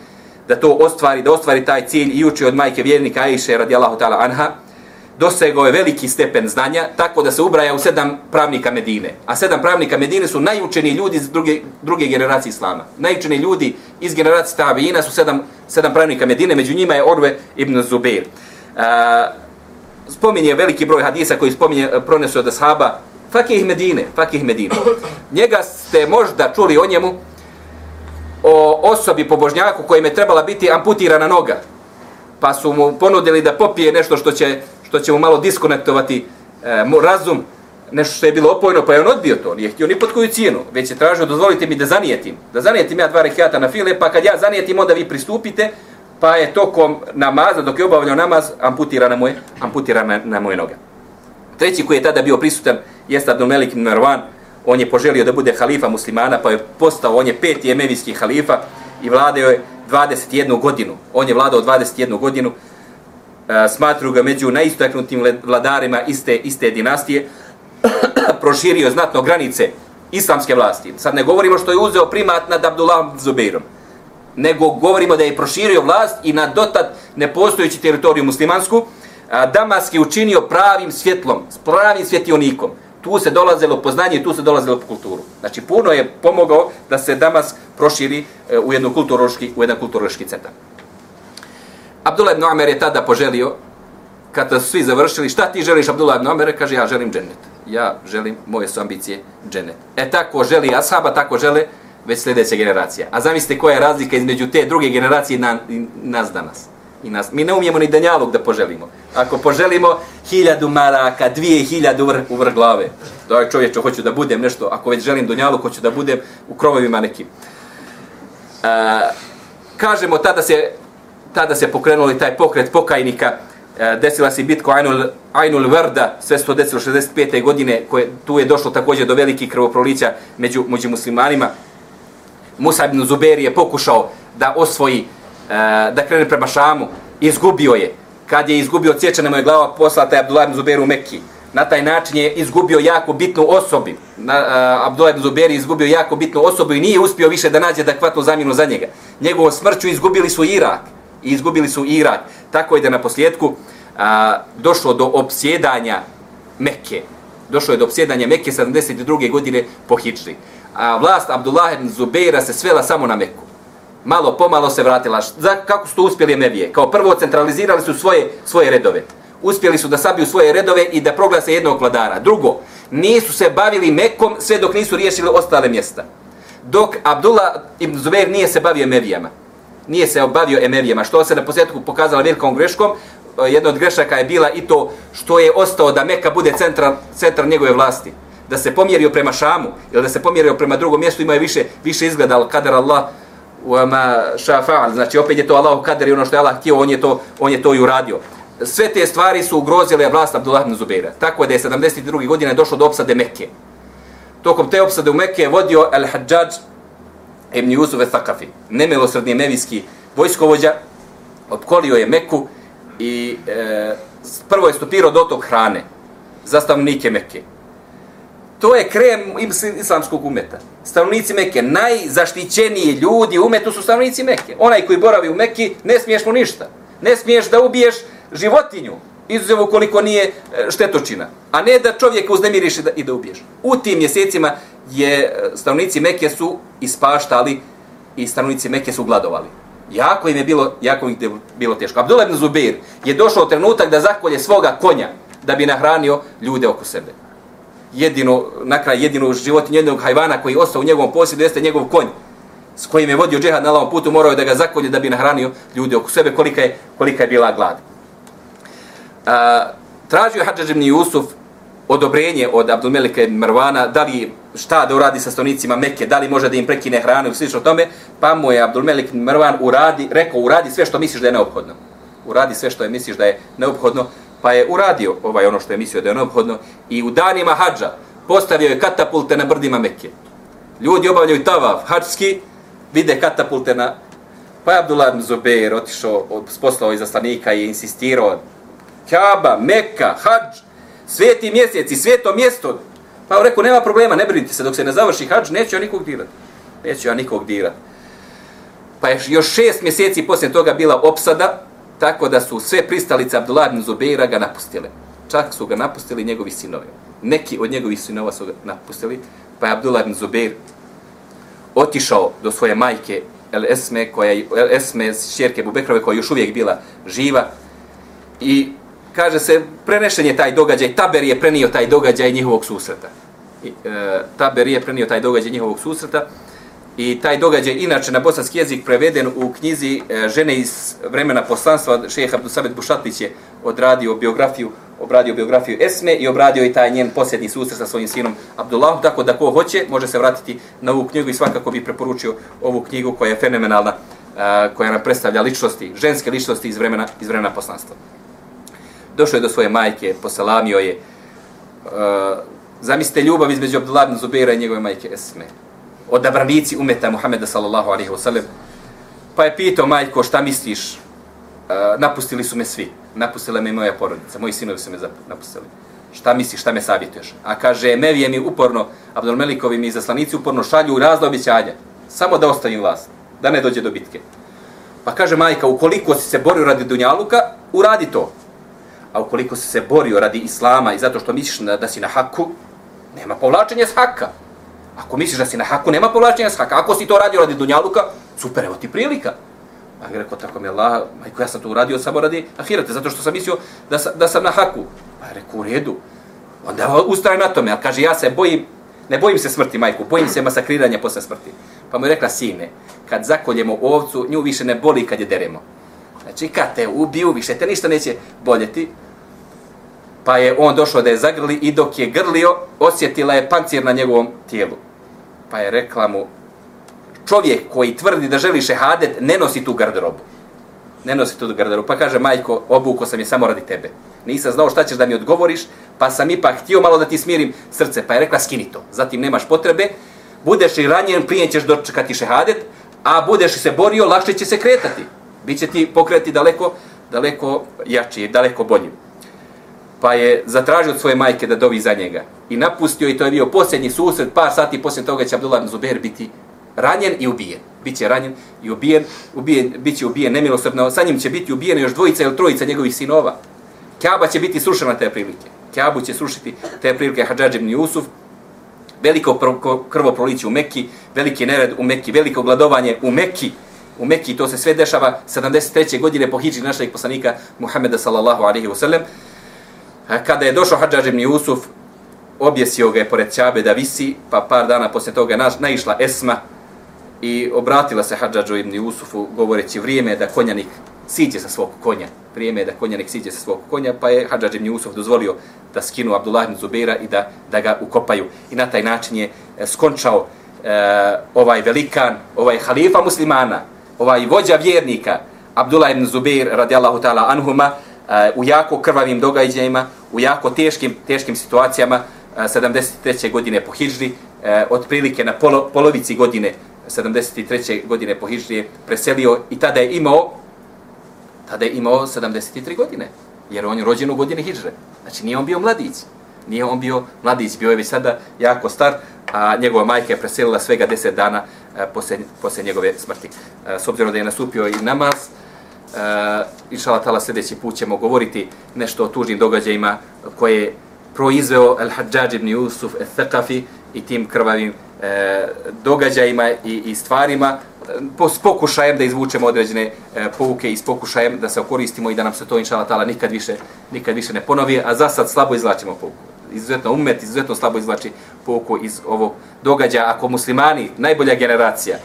[0.49, 4.17] da to ostvari, da ostvari taj cilj i uči od majke vjernika Aisha radijallahu ta'ala
[4.21, 4.51] anha,
[5.19, 9.15] dosegao je veliki stepen znanja, tako da se ubraja u sedam pravnika Medine.
[9.27, 12.85] A sedam pravnika Medine su najučeniji ljudi iz druge, druge generacije Islama.
[12.99, 17.83] Najučeniji ljudi iz generacije Tabiina su sedam, sedam pravnika Medine, među njima je Orve ibn
[17.83, 18.25] Zubair.
[18.77, 18.83] Uh,
[20.09, 22.99] spominje veliki broj hadisa koji spominje, eh, pronesu od ashaba,
[23.33, 24.75] Fakih Medine, Fakih Medine.
[25.33, 27.15] Njega ste možda čuli o njemu,
[28.43, 31.61] o osobi pobožnjaku kojem je trebala biti amputirana noga.
[32.41, 36.27] Pa su mu ponudili da popije nešto što će, što će mu malo diskonektovati
[36.63, 37.45] e, razum,
[37.93, 39.55] nešto što je bilo opojno, pa je on odbio to.
[39.55, 42.37] Nije htio ni pod koju cijenu, već je tražio, dozvolite mi da zanijetim.
[42.53, 45.71] Da zanijetim ja dva rekiata na file, pa kad ja zanijetim, onda vi pristupite,
[46.21, 50.75] pa je tokom namaza, dok je obavljao namaz, amputirana mu je, amputirana na moje noge.
[51.59, 54.21] Treći koji je tada bio prisutan jeste Abdul Melik ibn Marwan.
[54.67, 58.59] On je poželio da bude halifa muslimana, pa je postao, on je peti emevijski halifa
[59.03, 59.61] i vladao je
[59.91, 60.97] 21 godinu.
[61.13, 62.53] On je vladao 21 godinu.
[63.49, 67.29] E, smatruju ga među najistaknutim vladarima iste, iste dinastije.
[68.41, 69.71] Proširio znatno granice
[70.13, 70.93] islamske vlasti.
[70.97, 73.63] Sad ne govorimo što je uzeo primat nad Abdullah Zubeirom
[74.37, 78.87] nego govorimo da je proširio vlast i na dotad nepostojeći teritoriju muslimansku,
[79.53, 82.71] Damask je učinio pravim svjetlom, pravim svjetionikom.
[83.01, 85.23] Tu se dolazilo poznanje, tu se dolazilo po kulturu.
[85.41, 90.25] Znači, puno je pomogao da se Damask proširi e, u jednu kulturološki, u jedan kulturološki
[90.25, 90.51] centar.
[92.05, 93.55] Abdullah ibn Omer je tada poželio,
[94.33, 96.59] kada su svi završili, šta ti želiš Abdullah ibn Omer?
[96.59, 97.39] Kaže, ja želim džennet.
[97.67, 99.77] Ja želim, moje su ambicije, džennet.
[99.97, 101.67] E tako želi Ashaba, tako žele
[102.07, 103.07] već sljedeća generacija.
[103.11, 105.59] A zamislite koja je razlika između te druge generacije i na,
[106.03, 106.67] nas danas
[107.05, 107.33] i nas.
[107.33, 108.89] Mi ne umijemo ni danjalog da poželimo.
[109.15, 109.99] Ako poželimo
[110.31, 112.89] hiljadu maraka, dvije hiljadu vr, u vrh glave,
[113.29, 116.55] da je čovječe, hoću da budem nešto, ako već želim danjalog, hoću da budem u
[116.55, 117.27] krovovima nekim.
[118.63, 118.69] E,
[119.77, 120.71] kažemo, tada se,
[121.35, 123.33] tada se pokrenuli taj pokret pokajnika,
[123.79, 127.43] e, desila se bitko Ainul, Ainul Vrda, sve se to desilo 65.
[127.43, 131.51] godine, koje, tu je došlo također do velikih krvoprolića među, među muslimanima.
[132.59, 135.05] Musa ibn Zuberi je pokušao da osvoji,
[135.51, 135.55] e,
[135.93, 136.89] da krene prema Šamu,
[137.21, 137.95] izgubio je.
[138.27, 141.21] Kad je izgubio cječana mu je glava poslata je Abdullah ibn Zuberi u Mekki.
[141.53, 143.91] Na taj način je izgubio jako bitnu osobu.
[144.17, 147.61] Na, uh, Abdullah ibn Zuberi je izgubio jako bitnu osobu i nije uspio više da
[147.61, 148.87] nađe adekvatnu zamjenu za njega.
[149.21, 150.81] Njegovom smrću izgubili su Irak.
[151.23, 152.21] I izgubili su Irak.
[152.51, 154.03] Tako je da na posljedku uh,
[154.59, 156.03] došlo do opsjedanja
[156.59, 157.03] Mekke.
[157.49, 159.31] Došlo je do opsjedanja Mekke 72.
[159.31, 160.37] godine po Hidžri.
[160.79, 163.43] A vlast Abdullah ibn Zubeira se svela samo na Meku.
[164.05, 165.21] Malo pomalo se vratila.
[165.39, 166.73] Za, kako su to uspjeli Emevije?
[166.73, 169.03] Kao prvo centralizirali su svoje, svoje redove.
[169.43, 172.19] Uspjeli su da sabiju svoje redove i da proglase jednog vladara.
[172.19, 172.61] Drugo,
[172.91, 176.05] nisu se bavili Mekom sve dok nisu riješili ostale mjesta.
[176.63, 179.31] Dok Abdullah ibn Zubeir nije se bavio Emevijama.
[179.89, 181.05] Nije se obavio Emevijama.
[181.05, 184.93] Što se na posljedku pokazalo velikom greškom, e, jedna od grešaka je bila i to
[185.13, 188.13] što je ostao da Meka bude centar, centar njegove vlasti.
[188.51, 191.65] Da se pomjerio prema Šamu ili da se pomjerio prema drugom mjestu ima je više,
[191.85, 193.05] više izgledal kadar Allah
[193.67, 194.93] ma šafa'al.
[194.93, 197.21] Znači opet je to Allahu kadar i ono što je Allah htio, on je to,
[197.39, 198.19] on je to i uradio.
[198.63, 201.13] Sve te stvari su ugrozile vlast Abdullah ibn Zubeira.
[201.19, 202.27] Tako da je 72.
[202.27, 203.49] godine došlo do opsade Mekke.
[204.43, 206.59] Tokom te opsade u Mekke je vodio Al-Hajjaj
[207.53, 209.83] ibn Yusuf al-Thaqafi, nemilosrdni mevijski
[210.17, 210.73] vojskovođa,
[211.51, 212.47] opkolio je Mekku
[212.99, 213.97] i e,
[214.49, 215.85] prvo je stopirao dotok hrane
[216.45, 217.43] za stavnike Mekke.
[218.61, 219.21] To je krem
[219.81, 220.59] islamskog umeta.
[220.85, 224.57] Stanovnici Mekke, najzaštićeniji ljudi u umetu su stanovnici Mekke.
[224.59, 226.69] Onaj koji boravi u Mekki, ne smiješ mu ništa.
[227.03, 227.95] Ne smiješ da ubiješ
[228.33, 228.93] životinju,
[229.29, 230.31] izuzev ukoliko nije e,
[230.71, 231.29] štetočina.
[231.53, 233.39] A ne da čovjeka uznemiriš i da, i da ubiješ.
[233.63, 234.53] U tim mjesecima
[234.91, 237.61] je e, stanovnici Mekke su ispaštali
[238.17, 239.47] i stanovnici Mekke su gladovali.
[239.93, 242.01] Jako im je bilo, jako im je bilo teško.
[242.01, 245.09] Abdullah ibn Zubair je došao trenutak da zakolje svoga konja
[245.43, 247.26] da bi nahranio ljude oko sebe.
[247.93, 251.85] Jedino, na kraj, jedinu život jednog hajvana koji je ostao u njegovom posjedu jeste njegov
[251.85, 252.07] konj
[252.77, 255.11] s kojim je vodio džehad na lavom putu, morao je da ga zakolje da bi
[255.11, 257.77] nahranio ljude oko sebe, kolika je, kolika je bila glad.
[259.27, 259.67] A,
[260.09, 261.25] tražio je Hadžađ ibn Jusuf
[261.89, 266.29] odobrenje od Abdulmelika i Marvana, da li šta da uradi sa stanovnicima Mekke, da li
[266.29, 267.87] može da im prekine hranu i slično tome,
[268.21, 271.75] pa mu je Abdulmelik ibn Marvan uradi, rekao uradi sve što misliš da je neophodno.
[272.27, 274.07] Uradi sve što je misliš da je neophodno,
[274.43, 276.59] pa je uradio ovaj ono što je mislio da je neophodno
[276.91, 277.93] i u danima hađa
[278.29, 280.11] postavio je katapulte na brdima Mekke.
[280.81, 282.41] Ljudi obavljaju tavav hađski,
[282.93, 283.95] vide katapulte na...
[284.65, 286.27] Pa je Abdullah ibn Zubair otišao,
[286.61, 288.41] poslao iz Aslanika i insistirao
[289.11, 290.59] Kaaba, Mekka, hađ,
[291.07, 292.79] sveti mjesec i sveto mjesto.
[293.29, 295.81] Pa on rekao, nema problema, ne brinite se, dok se ne završi hađ, neće ja
[295.81, 296.31] nikog dirati.
[296.85, 297.77] Neće ja nikog dirati.
[299.01, 301.66] Pa je još šest mjeseci poslije toga bila opsada,
[301.99, 304.89] tako da su sve pristalice Abdullah ibn Zubeira ga napustile.
[305.31, 306.87] Čak su ga napustili njegovi sinovi.
[307.23, 309.21] Neki od njegovih sinova su ga napustili,
[309.61, 310.55] pa je Abdullah ibn Zubeir
[311.75, 313.23] otišao do svoje majke
[313.53, 317.51] El Esme, koja je, El Esme, šerke Bubekrove, koja je još uvijek bila živa,
[318.41, 318.73] i
[319.13, 323.09] kaže se, prenešen je taj događaj, Taber je prenio taj događaj njihovog susreta.
[323.65, 326.27] I, e, Taber je prenio taj događaj njihovog susreta
[326.97, 332.09] i taj događaj inače na bosanski jezik preveden u knjizi e, žene iz vremena poslanstva,
[332.09, 333.33] šeha Abdusamet Bušatlić je
[333.65, 334.71] odradio biografiju,
[335.01, 339.23] obradio biografiju Esme i obradio i taj njen posljednji susret sa svojim sinom Abdullahom, tako
[339.23, 343.13] da ko hoće može se vratiti na ovu knjigu i svakako bi preporučio ovu knjigu
[343.13, 347.97] koja je fenomenalna, e, koja nam predstavlja ličnosti, ženske ličnosti iz vremena, iz vremena poslanstva
[349.17, 350.93] došao je do svoje majke, poselamio je.
[350.93, 350.99] E,
[352.81, 355.45] zamislite ljubav između Abdullah ibn Zubeira i njegove majke Esme.
[356.11, 358.45] Odabranici umeta Muhameda sallallahu alaihi wa sallam.
[359.37, 360.95] Pa je pitao majko šta misliš?
[360.95, 362.91] Uh, napustili su me svi.
[363.15, 364.39] Napustila me moja porodica.
[364.39, 364.99] Moji sinovi su me
[365.29, 365.65] napustili.
[366.13, 367.35] Šta misliš, šta me savjetuješ?
[367.45, 371.73] A kaže, Mevije mi uporno, Abdelmelikovi mi zaslanici uporno šalju razne običanja.
[372.09, 373.09] Samo da ostavim vlast.
[373.43, 374.21] Da ne dođe do bitke.
[375.05, 377.41] Pa kaže majka, ukoliko si se borio radi Dunjaluka,
[377.73, 378.33] uradi to
[379.17, 382.09] a ukoliko si se borio radi islama i zato što misliš da, da si na
[382.09, 382.49] haku,
[383.17, 384.29] nema povlačenja s haka.
[384.97, 386.79] Ako misliš da si na haku, nema povlačenja s haka.
[386.79, 388.05] Ako si to radio radi dunjaluka,
[388.39, 389.33] super, evo ti prilika.
[390.01, 393.11] Pa je rekao, tako mi Allah, majko, ja sam to uradio samo radi ahirate, zato
[393.11, 393.57] što sam mislio
[393.91, 394.85] da, sa, da sam na haku.
[395.21, 395.97] Pa je rekao, u redu.
[396.67, 398.67] Onda ustaje na tome, ali kaže, ja se bojim,
[399.09, 401.51] ne bojim se smrti, majku, bojim se masakriranja posle smrti.
[401.91, 402.69] Pa mu je rekla, sine,
[403.09, 405.63] kad zakoljemo ovcu, nju više ne boli kad je deremo.
[406.23, 408.89] Znači, kad te ubiju, više te ništa neće boljeti,
[410.27, 413.93] pa je on došao da je zagrli i dok je grlio, osjetila je pancir na
[413.93, 414.77] njegovom tijelu.
[415.51, 416.27] Pa je rekla mu,
[417.29, 420.19] čovjek koji tvrdi da želi šehadet, ne nosi tu garderobu.
[421.05, 421.87] Ne nosi tu garderobu.
[421.87, 423.91] Pa kaže, majko, obuko sam je samo radi tebe.
[424.27, 425.61] Nisam znao šta ćeš da mi odgovoriš,
[425.99, 428.07] pa sam ipak htio malo da ti smirim srce.
[428.07, 428.83] Pa je rekla, skini to.
[428.93, 429.89] Zatim nemaš potrebe.
[430.45, 432.67] budeš li ranjen, prije ćeš dočekati šehadet,
[433.05, 435.03] a budeš li se borio, lakše će se kretati.
[435.47, 436.73] Biće ti pokreti daleko,
[437.11, 439.06] daleko jači, daleko boljim.
[440.01, 442.25] Pa je zatražio od svoje majke da dovi za njega.
[442.51, 445.71] I napustio i to je bio posljednji susret, par sati poslije toga će Abdullah ibn
[445.71, 446.31] Zubair biti
[446.77, 447.61] ranjen i ubijen.
[447.85, 450.91] Biće ranjen i ubijen, ubijen biće ubijen nemilosrdno.
[450.91, 453.37] Sa njim će biti ubijeno još dvojica ili trojica njegovih sinova.
[454.03, 455.49] Kaaba će biti srušena te prilike.
[455.75, 458.05] Kaabu će srušiti te prilike Hadžadž ibn Jusuf.
[459.03, 459.39] Veliko
[459.91, 463.51] krvoproliće u Mekki, veliki nered u Mekki, veliko gladovanje u Mekki.
[463.99, 466.01] U Mekki to se sve dešava 73.
[466.01, 469.01] godine po hijđi našeg poslanika Muhammeda sallallahu alaihi wasallam.
[470.11, 471.59] E, kada je došao Hadžadž ibn Jusuf,
[472.39, 476.37] objesio ga je pored Ćabe da visi, pa par dana poslije toga na, naišla Esma
[477.21, 480.67] i obratila se Hadžađu ibn Jusufu govoreći vrijeme da konjanik
[481.09, 482.07] siđe sa svog konja.
[482.35, 485.35] Vrijeme da konjanik siđe sa svog konja, pa je Hadžadž ibn Jusuf dozvolio
[485.75, 488.25] da skinu Abdullah ibn Zubeira i da, da ga ukopaju.
[488.51, 490.27] I na taj način je e, skončao
[490.65, 490.71] e,
[491.35, 493.61] ovaj velikan, ovaj halifa muslimana,
[493.99, 495.19] ovaj vođa vjernika,
[495.55, 497.71] Abdullah ibn Zubeir radijallahu ta'ala anhuma,
[498.09, 502.01] Eh, u jako krvavim događajima, u jako teškim, teškim situacijama,
[502.37, 503.31] eh, 73.
[503.31, 506.55] godine po Hidžri, eh, otprilike na polo, polovici godine
[506.89, 507.83] 73.
[507.87, 510.33] godine po Hidžri preselio i tada je imao
[511.51, 513.09] tada je imao 73 godine,
[513.51, 514.73] jer on je rođen u godini Hidžre.
[515.03, 515.95] Znači nije on bio mladić,
[516.49, 518.95] nije on bio mladić, bio je već sada jako star,
[519.33, 521.43] a njegova majka je preselila svega 10 dana
[521.95, 523.29] posle, posle njegove smrti.
[523.79, 525.15] S obzirom da je nastupio i namaz,
[525.97, 529.99] Eh, e, inšala tala sljedeći put ćemo govoriti nešto o tužnim događajima
[530.39, 530.75] koje je
[531.15, 533.63] proizveo Al-Hajjaj ibn Yusuf al-Thaqafi
[533.95, 534.73] i tim krvavim
[535.03, 535.49] e,
[535.85, 537.59] događajima i, i stvarima
[538.19, 539.93] eh, s pokušajem da izvučemo određene e,
[540.39, 543.33] pouke i s pokušajem da se okoristimo i da nam se to inšala tala nikad
[543.33, 543.57] više,
[543.93, 546.17] nikad više ne ponovi, a za sad slabo izvlačimo pouku.
[546.53, 548.13] Izuzetno umet, izuzetno slabo izvlači
[548.47, 549.33] pouku iz ovog
[549.63, 550.13] događaja.
[550.17, 551.97] Ako muslimani, najbolja generacija,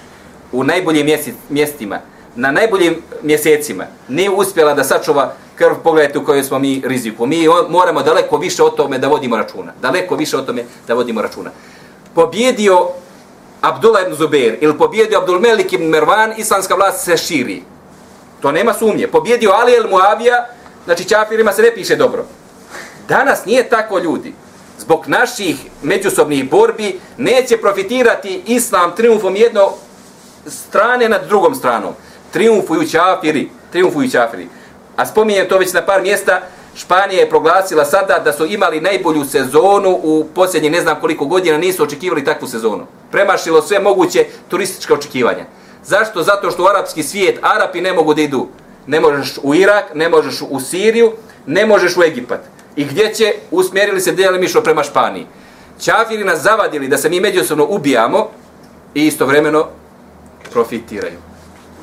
[0.52, 1.08] u najboljim
[1.50, 2.00] mjestima,
[2.36, 7.26] na najboljim mjesecima, nije uspjela da sačuva krv, pogledajte u kojoj smo mi riziku.
[7.26, 9.74] Mi moramo daleko više o tome da vodimo računa.
[9.82, 11.52] Daleko više o tome da vodimo računa.
[12.16, 12.88] Pobjedio
[13.62, 17.64] Abdullah ibn Zubair ili pobjedio Abdul Melik ibn Mervan, islamska vlast se širi.
[18.42, 19.08] To nema sumnje.
[19.08, 20.48] Pobjedio Ali el Muavija,
[20.86, 22.26] znači čafirima se ne piše dobro.
[23.08, 24.34] Danas nije tako ljudi.
[24.80, 29.72] Zbog naših međusobnih borbi neće profitirati islam triumfom jedno
[30.48, 31.94] strane nad drugom stranom.
[32.32, 34.48] Triumfuju čafiri, triumfuju čafiri.
[34.96, 36.42] A spominjem to već na par mjesta,
[36.76, 41.58] Španija je proglasila sada da su imali najbolju sezonu u posljednje ne znam koliko godina,
[41.58, 42.86] nisu očekivali takvu sezonu.
[43.12, 45.46] Premašilo sve moguće turističke očekivanja.
[45.84, 46.24] Zašto?
[46.24, 48.48] Zato što u arapski svijet Arapi ne mogu da idu.
[48.88, 51.12] Ne možeš u Irak, ne možeš u Siriju,
[51.46, 52.40] ne možeš u Egipat.
[52.76, 53.34] I gdje će?
[53.52, 55.28] Usmjerili se delimišno prema Španiji.
[55.84, 58.30] Čafiri nas zavadili da se mi međusobno ubijamo
[58.94, 59.68] i istovremeno
[60.52, 61.31] profitiraju.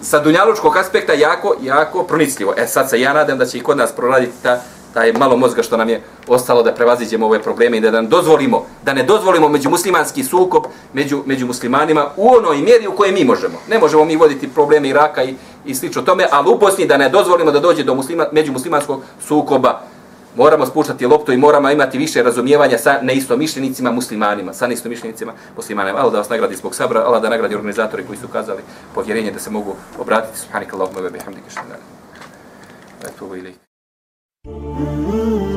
[0.03, 2.55] Sa dunjalučkog aspekta jako, jako pronicljivo.
[2.57, 4.61] E sad se ja nadam da će i kod nas proraditi ta
[4.95, 8.67] taj malo mozga što nam je ostalo da prevaziđemo ove probleme i da nam dozvolimo,
[8.85, 13.25] da ne dozvolimo među muslimanski sukob među, među muslimanima u onoj mjeri u kojoj mi
[13.25, 13.59] možemo.
[13.69, 15.35] Ne možemo mi voditi probleme Iraka i,
[15.65, 19.03] i slično tome, ali u Bosni da ne dozvolimo da dođe do muslima, među muslimanskog
[19.29, 19.81] sukoba.
[20.39, 25.99] Moramo spuštati loptu i moramo imati više razumijevanja sa neistomišljenicima muslimanima, sa neistomišljenicima muslimanima.
[25.99, 28.62] Allah da vas nagradi zbog sabra, Allah da nagradi organizatori koji su kazali
[28.95, 30.39] povjerenje da se mogu obratiti.
[30.39, 31.80] Subhanika Allahumma wa bihamdika shukran.
[33.03, 33.28] Eto,
[34.45, 35.48] Thank.